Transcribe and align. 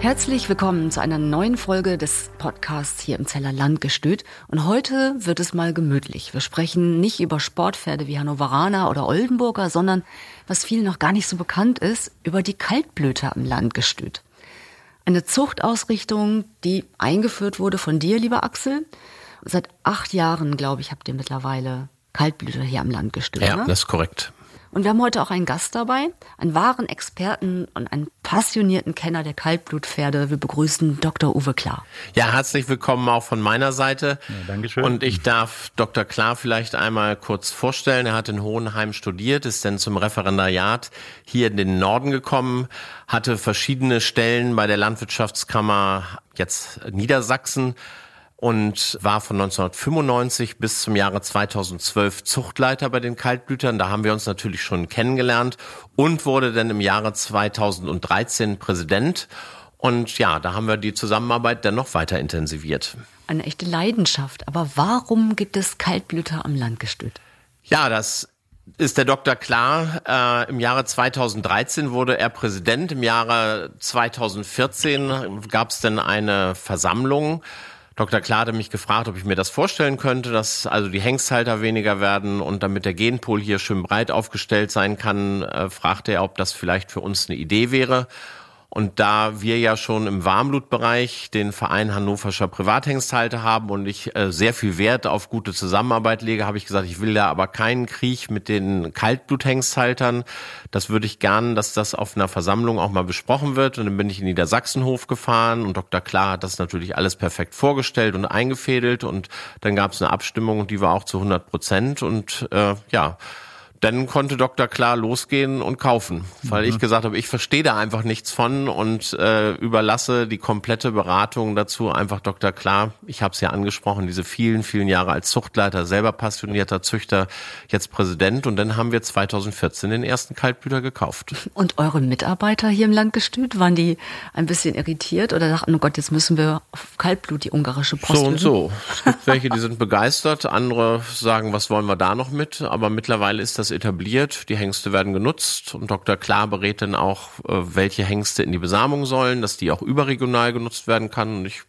Herzlich 0.00 0.48
willkommen 0.48 0.90
zu 0.90 1.02
einer 1.02 1.18
neuen 1.18 1.58
Folge 1.58 1.98
des 1.98 2.30
Podcasts 2.38 3.02
hier 3.02 3.18
im 3.18 3.26
Zeller 3.26 3.52
Landgestüt. 3.52 4.24
Und 4.48 4.64
heute 4.64 5.14
wird 5.18 5.40
es 5.40 5.52
mal 5.52 5.74
gemütlich. 5.74 6.32
Wir 6.32 6.40
sprechen 6.40 7.00
nicht 7.00 7.20
über 7.20 7.38
Sportpferde 7.38 8.06
wie 8.06 8.18
Hannoveraner 8.18 8.88
oder 8.88 9.06
Oldenburger, 9.06 9.68
sondern, 9.68 10.02
was 10.46 10.64
vielen 10.64 10.84
noch 10.84 10.98
gar 10.98 11.12
nicht 11.12 11.28
so 11.28 11.36
bekannt 11.36 11.80
ist, 11.80 12.12
über 12.22 12.42
die 12.42 12.54
Kaltblüter 12.54 13.32
im 13.36 13.44
Landgestüt. 13.44 14.22
Eine 15.04 15.24
Zuchtausrichtung, 15.24 16.44
die 16.64 16.86
eingeführt 16.96 17.60
wurde 17.60 17.76
von 17.76 17.98
dir, 17.98 18.18
lieber 18.18 18.42
Axel. 18.42 18.86
Seit 19.42 19.68
acht 19.82 20.14
Jahren, 20.14 20.56
glaube 20.56 20.80
ich, 20.80 20.92
habt 20.92 21.08
ihr 21.08 21.14
mittlerweile 21.14 21.90
Kaltblüter 22.14 22.62
hier 22.62 22.80
am 22.80 22.90
Landgestüt. 22.90 23.42
Ja, 23.42 23.56
ne? 23.56 23.64
das 23.68 23.80
ist 23.80 23.86
korrekt. 23.86 24.32
Und 24.72 24.84
wir 24.84 24.90
haben 24.90 25.02
heute 25.02 25.20
auch 25.20 25.30
einen 25.30 25.46
Gast 25.46 25.74
dabei, 25.74 26.10
einen 26.38 26.54
wahren 26.54 26.88
Experten 26.88 27.66
und 27.74 27.90
einen 27.92 28.08
passionierten 28.22 28.94
Kenner 28.94 29.24
der 29.24 29.34
Kaltblutpferde. 29.34 30.30
Wir 30.30 30.36
begrüßen 30.36 31.00
Dr. 31.00 31.34
Uwe 31.34 31.54
Klar. 31.54 31.84
Ja, 32.14 32.32
herzlich 32.32 32.68
willkommen 32.68 33.08
auch 33.08 33.24
von 33.24 33.40
meiner 33.40 33.72
Seite. 33.72 34.20
Ja, 34.28 34.34
Dankeschön. 34.46 34.84
Und 34.84 35.02
ich 35.02 35.22
darf 35.22 35.72
Dr. 35.74 36.04
Klar 36.04 36.36
vielleicht 36.36 36.76
einmal 36.76 37.16
kurz 37.16 37.50
vorstellen. 37.50 38.06
Er 38.06 38.14
hat 38.14 38.28
in 38.28 38.42
Hohenheim 38.42 38.92
studiert, 38.92 39.44
ist 39.44 39.64
dann 39.64 39.78
zum 39.78 39.96
Referendariat 39.96 40.92
hier 41.24 41.48
in 41.48 41.56
den 41.56 41.80
Norden 41.80 42.12
gekommen, 42.12 42.68
hatte 43.08 43.38
verschiedene 43.38 44.00
Stellen 44.00 44.54
bei 44.54 44.68
der 44.68 44.76
Landwirtschaftskammer 44.76 46.04
jetzt 46.36 46.80
Niedersachsen 46.92 47.74
und 48.40 48.98
war 49.02 49.20
von 49.20 49.36
1995 49.36 50.56
bis 50.58 50.80
zum 50.80 50.96
Jahre 50.96 51.20
2012 51.20 52.24
Zuchtleiter 52.24 52.88
bei 52.88 52.98
den 52.98 53.14
Kaltblütern. 53.14 53.78
Da 53.78 53.90
haben 53.90 54.02
wir 54.02 54.14
uns 54.14 54.24
natürlich 54.24 54.62
schon 54.62 54.88
kennengelernt 54.88 55.58
und 55.94 56.24
wurde 56.24 56.54
dann 56.54 56.70
im 56.70 56.80
Jahre 56.80 57.12
2013 57.12 58.58
Präsident. 58.58 59.28
Und 59.76 60.16
ja, 60.16 60.40
da 60.40 60.54
haben 60.54 60.68
wir 60.68 60.78
die 60.78 60.94
Zusammenarbeit 60.94 61.66
dann 61.66 61.74
noch 61.74 61.92
weiter 61.92 62.18
intensiviert. 62.18 62.96
Eine 63.26 63.44
echte 63.44 63.66
Leidenschaft. 63.66 64.48
Aber 64.48 64.70
warum 64.74 65.36
gibt 65.36 65.58
es 65.58 65.76
Kaltblüter 65.76 66.42
am 66.46 66.54
Landgestüt? 66.54 67.20
Ja, 67.62 67.90
das 67.90 68.26
ist 68.78 68.96
der 68.96 69.04
Dr. 69.04 69.36
Klar. 69.36 70.00
Äh, 70.06 70.48
Im 70.48 70.60
Jahre 70.60 70.86
2013 70.86 71.90
wurde 71.90 72.16
er 72.16 72.30
Präsident. 72.30 72.92
Im 72.92 73.02
Jahre 73.02 73.74
2014 73.80 75.42
gab 75.48 75.70
es 75.70 75.80
dann 75.80 75.98
eine 75.98 76.54
Versammlung. 76.54 77.42
Dr. 78.00 78.22
Hatte 78.34 78.54
mich 78.54 78.70
gefragt, 78.70 79.08
ob 79.08 79.18
ich 79.18 79.26
mir 79.26 79.34
das 79.34 79.50
vorstellen 79.50 79.98
könnte, 79.98 80.32
dass 80.32 80.66
also 80.66 80.88
die 80.88 81.02
Hengsthalter 81.02 81.60
weniger 81.60 82.00
werden 82.00 82.40
und 82.40 82.62
damit 82.62 82.86
der 82.86 82.94
Genpool 82.94 83.42
hier 83.42 83.58
schön 83.58 83.82
breit 83.82 84.10
aufgestellt 84.10 84.70
sein 84.70 84.96
kann, 84.96 85.42
äh, 85.42 85.68
fragte 85.68 86.12
er, 86.12 86.24
ob 86.24 86.38
das 86.38 86.52
vielleicht 86.52 86.90
für 86.90 87.00
uns 87.00 87.28
eine 87.28 87.36
Idee 87.36 87.70
wäre. 87.70 88.08
Und 88.72 89.00
da 89.00 89.40
wir 89.42 89.58
ja 89.58 89.76
schon 89.76 90.06
im 90.06 90.24
Warmblutbereich 90.24 91.32
den 91.32 91.50
Verein 91.50 91.92
Hannoverscher 91.92 92.46
Privathengsthalter 92.46 93.42
haben 93.42 93.68
und 93.68 93.86
ich 93.86 94.14
äh, 94.14 94.30
sehr 94.30 94.54
viel 94.54 94.78
Wert 94.78 95.08
auf 95.08 95.28
gute 95.28 95.52
Zusammenarbeit 95.52 96.22
lege, 96.22 96.46
habe 96.46 96.56
ich 96.56 96.66
gesagt, 96.66 96.86
ich 96.86 97.00
will 97.00 97.12
da 97.12 97.26
aber 97.26 97.48
keinen 97.48 97.86
Krieg 97.86 98.30
mit 98.30 98.48
den 98.48 98.94
Kaltbluthengsthaltern. 98.94 100.22
Das 100.70 100.88
würde 100.88 101.06
ich 101.06 101.18
gern, 101.18 101.56
dass 101.56 101.74
das 101.74 101.96
auf 101.96 102.16
einer 102.16 102.28
Versammlung 102.28 102.78
auch 102.78 102.92
mal 102.92 103.02
besprochen 103.02 103.56
wird. 103.56 103.76
Und 103.78 103.86
dann 103.86 103.96
bin 103.96 104.08
ich 104.08 104.20
in 104.20 104.26
Niedersachsenhof 104.26 105.08
gefahren 105.08 105.66
und 105.66 105.76
Dr. 105.76 106.00
Klar 106.00 106.32
hat 106.32 106.44
das 106.44 106.58
natürlich 106.58 106.96
alles 106.96 107.16
perfekt 107.16 107.56
vorgestellt 107.56 108.14
und 108.14 108.24
eingefädelt. 108.24 109.02
Und 109.02 109.28
dann 109.62 109.74
gab 109.74 109.92
es 109.92 110.00
eine 110.00 110.12
Abstimmung 110.12 110.60
und 110.60 110.70
die 110.70 110.80
war 110.80 110.94
auch 110.94 111.04
zu 111.04 111.18
100 111.18 111.44
Prozent. 111.50 112.02
Und 112.04 112.46
äh, 112.52 112.76
ja, 112.92 113.18
dann 113.80 114.06
konnte 114.06 114.36
Dr. 114.36 114.68
Klar 114.68 114.96
losgehen 114.96 115.62
und 115.62 115.78
kaufen, 115.78 116.24
weil 116.42 116.64
mhm. 116.64 116.68
ich 116.68 116.78
gesagt 116.78 117.06
habe, 117.06 117.16
ich 117.16 117.28
verstehe 117.28 117.62
da 117.62 117.78
einfach 117.78 118.02
nichts 118.02 118.30
von 118.30 118.68
und 118.68 119.14
äh, 119.14 119.52
überlasse 119.52 120.26
die 120.26 120.36
komplette 120.36 120.92
Beratung 120.92 121.56
dazu 121.56 121.90
einfach 121.90 122.20
Dr. 122.20 122.52
Klar. 122.52 122.92
Ich 123.06 123.22
habe 123.22 123.32
es 123.32 123.40
ja 123.40 123.50
angesprochen, 123.50 124.06
diese 124.06 124.22
vielen, 124.22 124.62
vielen 124.64 124.86
Jahre 124.86 125.12
als 125.12 125.30
Zuchtleiter, 125.30 125.86
selber 125.86 126.12
passionierter 126.12 126.82
Züchter, 126.82 127.26
jetzt 127.68 127.90
Präsident 127.90 128.46
und 128.46 128.56
dann 128.56 128.76
haben 128.76 128.92
wir 128.92 129.00
2014 129.00 129.88
den 129.88 130.04
ersten 130.04 130.34
Kaltblüter 130.34 130.82
gekauft. 130.82 131.34
Und 131.54 131.78
eure 131.78 132.02
Mitarbeiter 132.02 132.68
hier 132.68 132.84
im 132.84 132.92
Landgestüt, 132.92 133.58
waren 133.58 133.74
die 133.74 133.96
ein 134.34 134.44
bisschen 134.44 134.74
irritiert 134.74 135.32
oder 135.32 135.48
dachten, 135.48 135.74
oh 135.74 135.78
Gott, 135.78 135.96
jetzt 135.96 136.12
müssen 136.12 136.36
wir 136.36 136.60
auf 136.72 136.98
Kaltblut 136.98 137.44
die 137.44 137.50
ungarische 137.50 137.96
Post 137.96 138.20
So 138.20 138.26
und 138.26 138.38
so. 138.38 138.72
Es 138.92 139.04
gibt 139.04 139.26
welche, 139.26 139.48
die 139.48 139.58
sind 139.58 139.78
begeistert, 139.78 140.44
andere 140.44 141.00
sagen, 141.14 141.54
was 141.54 141.70
wollen 141.70 141.86
wir 141.86 141.96
da 141.96 142.14
noch 142.14 142.30
mit, 142.30 142.60
aber 142.60 142.90
mittlerweile 142.90 143.42
ist 143.42 143.58
das 143.58 143.69
etabliert, 143.70 144.48
die 144.48 144.56
Hengste 144.56 144.92
werden 144.92 145.12
genutzt 145.12 145.74
und 145.74 145.90
Dr. 145.90 146.16
Klar 146.16 146.48
berät 146.48 146.82
dann 146.82 146.94
auch, 146.94 147.38
äh, 147.40 147.74
welche 147.74 148.04
Hengste 148.04 148.42
in 148.42 148.52
die 148.52 148.58
Besamung 148.58 149.06
sollen, 149.06 149.42
dass 149.42 149.56
die 149.56 149.70
auch 149.70 149.82
überregional 149.82 150.52
genutzt 150.52 150.86
werden 150.86 151.10
kann 151.10 151.38
und 151.38 151.46
ich 151.46 151.62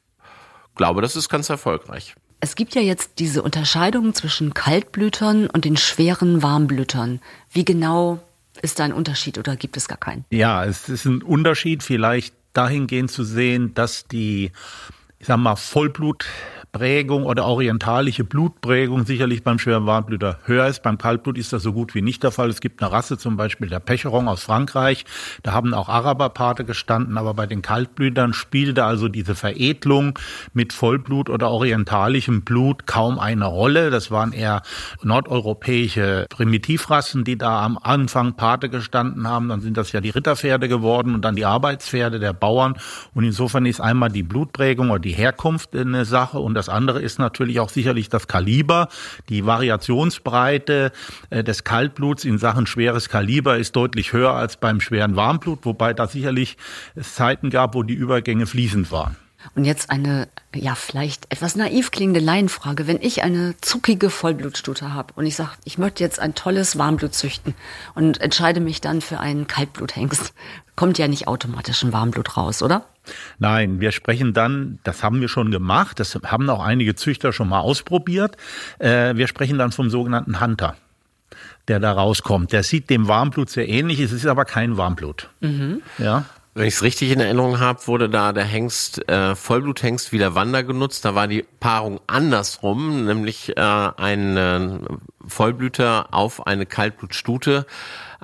glaube, 0.76 1.02
das 1.02 1.16
ist 1.16 1.30
ganz 1.30 1.50
erfolgreich. 1.50 2.16
Es 2.40 2.56
gibt 2.56 2.74
ja 2.74 2.82
jetzt 2.82 3.20
diese 3.20 3.44
Unterscheidung 3.44 4.16
zwischen 4.16 4.54
Kaltblütern 4.54 5.48
und 5.48 5.64
den 5.64 5.78
schweren 5.78 6.42
Warmblütern. 6.42 7.22
Wie 7.52 7.64
genau 7.66 8.20
ist 8.62 8.80
da 8.80 8.86
ein 8.86 8.94
Unterschied 8.94 9.38
oder 9.38 9.56
gibt 9.56 9.78
es 9.78 9.88
gar 9.88 10.00
keinen? 10.00 10.26
Ja, 10.32 10.66
es 10.66 10.90
ist 10.90 11.06
ein 11.06 11.22
Unterschied 11.22 11.84
vielleicht 11.84 12.34
dahingehend 12.54 13.12
zu 13.12 13.24
sehen, 13.24 13.74
dass 13.76 14.08
die, 14.08 14.52
ich 15.20 15.28
sag 15.28 15.38
mal, 15.38 15.56
Vollblut 15.56 16.26
Prägung 16.72 17.26
oder 17.26 17.46
orientalische 17.46 18.24
Blutprägung 18.24 19.06
sicherlich 19.06 19.44
beim 19.44 19.60
schweren 19.60 19.86
Warmblüter 19.86 20.40
höher 20.46 20.68
ist. 20.68 20.84
Beim 20.84 20.98
Kaltblut 20.98 21.38
ist 21.38 21.52
das 21.52 21.64
so 21.64 21.74
gut 21.74 21.94
wie 21.96 22.02
nicht 22.02 22.24
der 22.24 22.32
Fall. 22.32 22.50
Es 22.50 22.62
gibt 22.62 22.82
eine 22.82 22.92
Rasse, 22.92 23.18
zum 23.18 23.36
Beispiel 23.36 23.68
der 23.68 23.82
Pecheron 23.82 24.30
aus 24.30 24.44
Frankreich. 24.44 25.04
Da 25.44 25.52
haben 25.52 25.74
auch 25.74 25.90
Araberpate 25.90 26.64
gestanden, 26.64 27.18
aber 27.18 27.34
bei 27.34 27.46
den 27.46 27.62
Kaltblütern 27.62 28.34
spielte 28.34 28.86
also 28.86 29.10
diese 29.10 29.36
Veredelung 29.36 30.18
mit 30.54 30.72
Vollblut 30.72 31.30
oder 31.30 31.52
orientalischem 31.52 32.44
Blut 32.44 32.88
kaum 32.88 33.20
eine 33.20 33.48
Rolle. 33.48 33.90
Das 33.90 34.10
waren 34.10 34.32
eher 34.32 34.62
nordeuropäische 35.04 36.26
Primitivrassen, 36.30 37.26
die 37.26 37.38
da 37.38 37.66
am 37.66 37.78
Anfang 37.82 38.36
Pate 38.38 38.70
gestanden 38.70 39.28
haben. 39.28 39.50
Dann 39.50 39.60
sind 39.60 39.76
das 39.76 39.92
ja 39.92 40.00
die 40.00 40.12
Ritterpferde 40.12 40.70
geworden 40.70 41.16
und 41.16 41.26
dann 41.26 41.36
die 41.36 41.46
Arbeitspferde 41.46 42.20
der 42.20 42.32
Bauern. 42.32 42.76
Und 43.14 43.26
insofern 43.26 43.66
ist 43.66 43.82
einmal 43.82 44.10
die 44.10 44.24
Blutprägung 44.24 44.90
oder 44.90 45.00
die 45.00 45.12
Herkunft 45.12 45.76
eine 45.76 46.06
Sache 46.06 46.40
und 46.40 46.61
das 46.62 46.70
andere 46.70 47.02
ist 47.02 47.18
natürlich 47.18 47.60
auch 47.60 47.70
sicherlich 47.70 48.10
das 48.10 48.28
Kaliber. 48.28 48.88
Die 49.30 49.48
Variationsbreite 49.48 50.92
äh, 51.32 51.44
des 51.44 51.64
Kaltbluts 51.64 52.24
in 52.24 52.38
Sachen 52.38 52.68
schweres 52.68 53.10
Kaliber 53.10 53.58
ist 53.58 53.76
deutlich 53.76 54.14
höher 54.14 54.34
als 54.34 54.58
beim 54.58 54.80
schweren 54.80 55.16
Warmblut, 55.16 55.66
wobei 55.66 55.96
da 55.96 56.06
sicherlich 56.06 56.58
es 56.94 57.16
Zeiten 57.16 57.50
gab, 57.50 57.74
wo 57.74 57.82
die 57.82 57.96
Übergänge 57.96 58.46
fließend 58.46 58.92
waren. 58.92 59.16
Und 59.56 59.66
jetzt 59.66 59.90
eine, 59.90 60.28
ja, 60.56 60.76
vielleicht 60.76 61.32
etwas 61.32 61.56
naiv 61.56 61.92
klingende 61.92 62.20
Laienfrage. 62.20 62.88
Wenn 62.88 63.02
ich 63.02 63.24
eine 63.24 63.56
zuckige 63.62 64.10
Vollblutstute 64.10 64.94
habe 64.94 65.14
und 65.16 65.26
ich 65.26 65.36
sage, 65.36 65.52
ich 65.66 65.78
möchte 65.78 66.04
jetzt 66.04 66.20
ein 66.20 66.36
tolles 66.36 66.78
Warmblut 66.78 67.14
züchten 67.14 67.54
und 67.96 68.22
entscheide 68.22 68.60
mich 68.60 68.82
dann 68.82 69.02
für 69.02 69.20
einen 69.20 69.48
Kaltbluthengst, 69.48 70.34
kommt 70.76 70.98
ja 70.98 71.08
nicht 71.08 71.28
automatisch 71.28 71.84
ein 71.84 71.94
Warmblut 71.94 72.38
raus, 72.38 72.62
oder? 72.62 72.86
Nein, 73.40 73.80
wir 73.80 73.92
sprechen 73.92 74.34
dann, 74.34 74.80
das 74.84 75.04
haben 75.04 75.22
wir 75.22 75.28
schon 75.28 75.52
gemacht, 75.52 76.00
das 76.00 76.16
haben 76.24 76.50
auch 76.50 76.64
einige 76.64 76.96
Züchter 76.96 77.34
schon 77.34 77.50
mal 77.50 77.60
ausprobiert. 77.60 78.38
Äh, 78.80 79.16
wir 79.16 79.28
sprechen 79.28 79.58
dann 79.58 79.72
vom 79.72 79.90
sogenannten 79.90 80.40
Hunter, 80.40 80.76
der 81.68 81.80
da 81.80 81.92
rauskommt. 81.92 82.52
Der 82.52 82.64
sieht 82.64 82.90
dem 82.90 83.08
Warmblut 83.08 83.50
sehr 83.50 83.68
ähnlich, 83.68 84.00
es 84.00 84.12
ist 84.12 84.26
aber 84.26 84.46
kein 84.46 84.78
Warmblut. 84.78 85.30
Mhm. 85.42 85.82
Ja. 85.98 86.26
Wenn 86.54 86.68
ich 86.68 86.74
es 86.74 86.84
richtig 86.84 87.12
in 87.12 87.22
Erinnerung 87.22 87.62
habe, 87.62 87.88
wurde 87.88 88.10
da 88.10 88.34
der 88.34 88.44
Hengst, 88.44 89.08
äh, 89.10 89.36
Vollbluthengst 89.36 90.12
wie 90.12 90.18
der 90.18 90.36
Wander 90.36 90.64
genutzt. 90.64 91.06
Da 91.06 91.16
war 91.16 91.30
die 91.30 91.46
Paarung 91.62 92.02
andersrum, 92.08 93.06
nämlich 93.06 93.56
äh, 93.56 93.62
ein 93.62 94.36
äh, 94.36 94.80
Vollblüter 95.26 96.14
auf 96.14 96.46
eine 96.46 96.66
Kaltblutstute. 96.66 97.66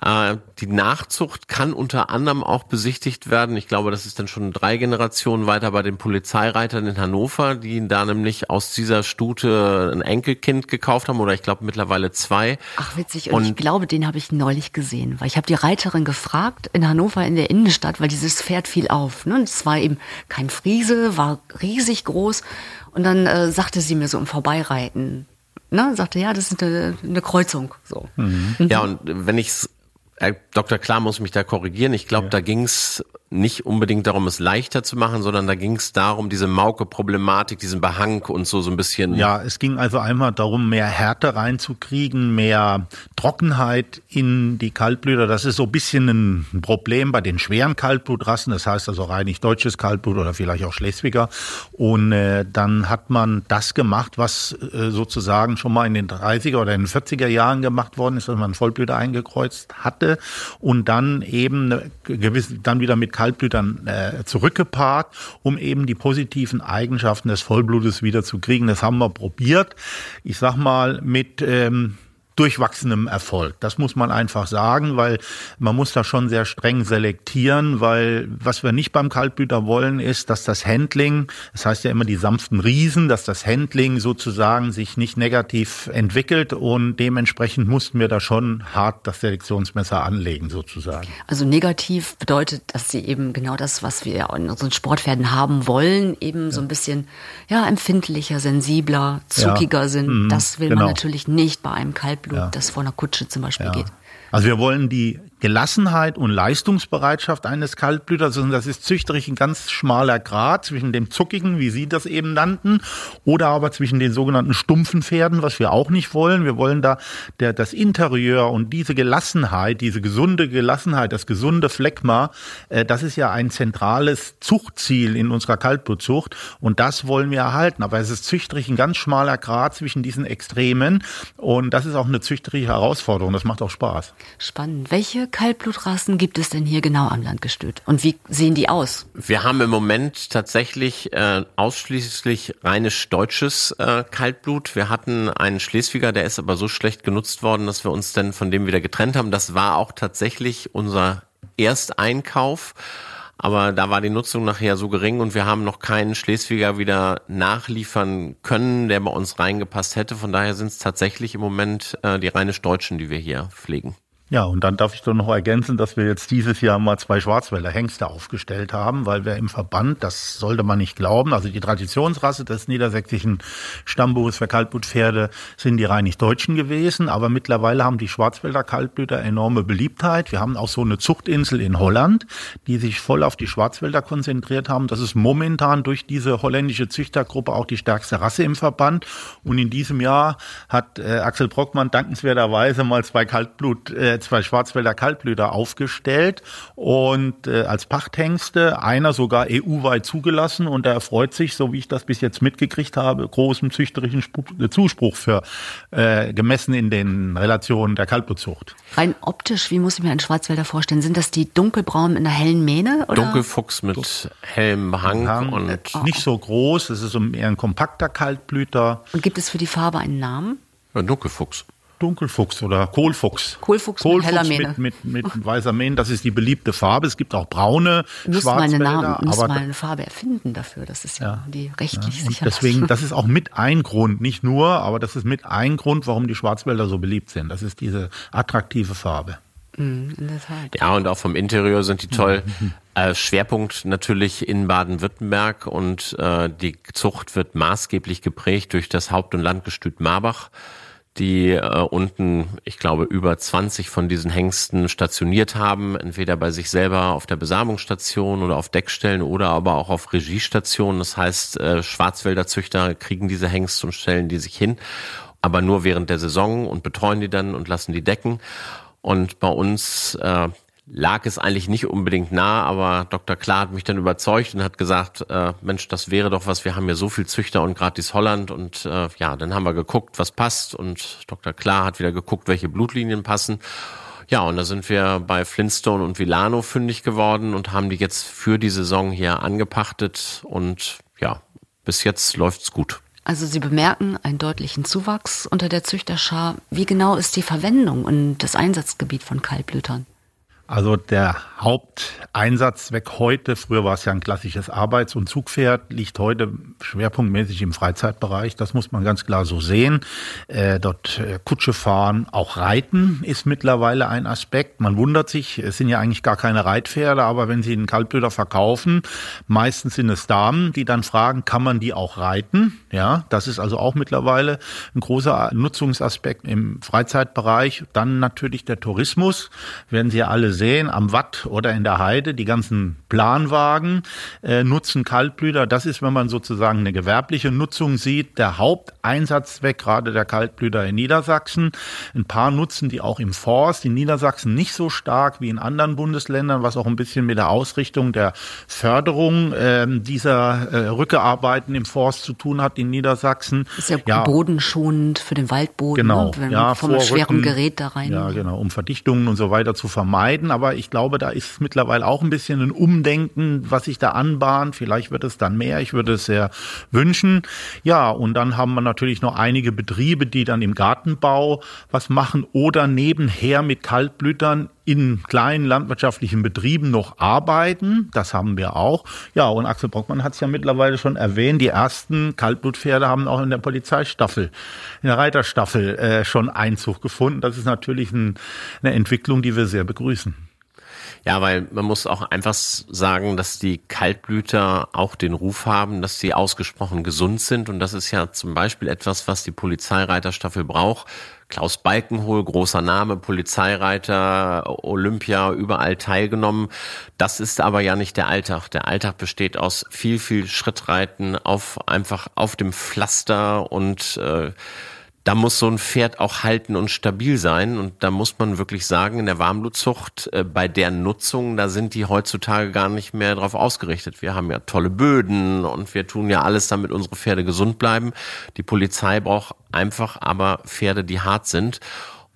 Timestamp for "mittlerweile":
11.65-12.11, 177.29-177.85, 313.45-314.09, 323.95-324.59, 361.62-362.06, 380.48-380.98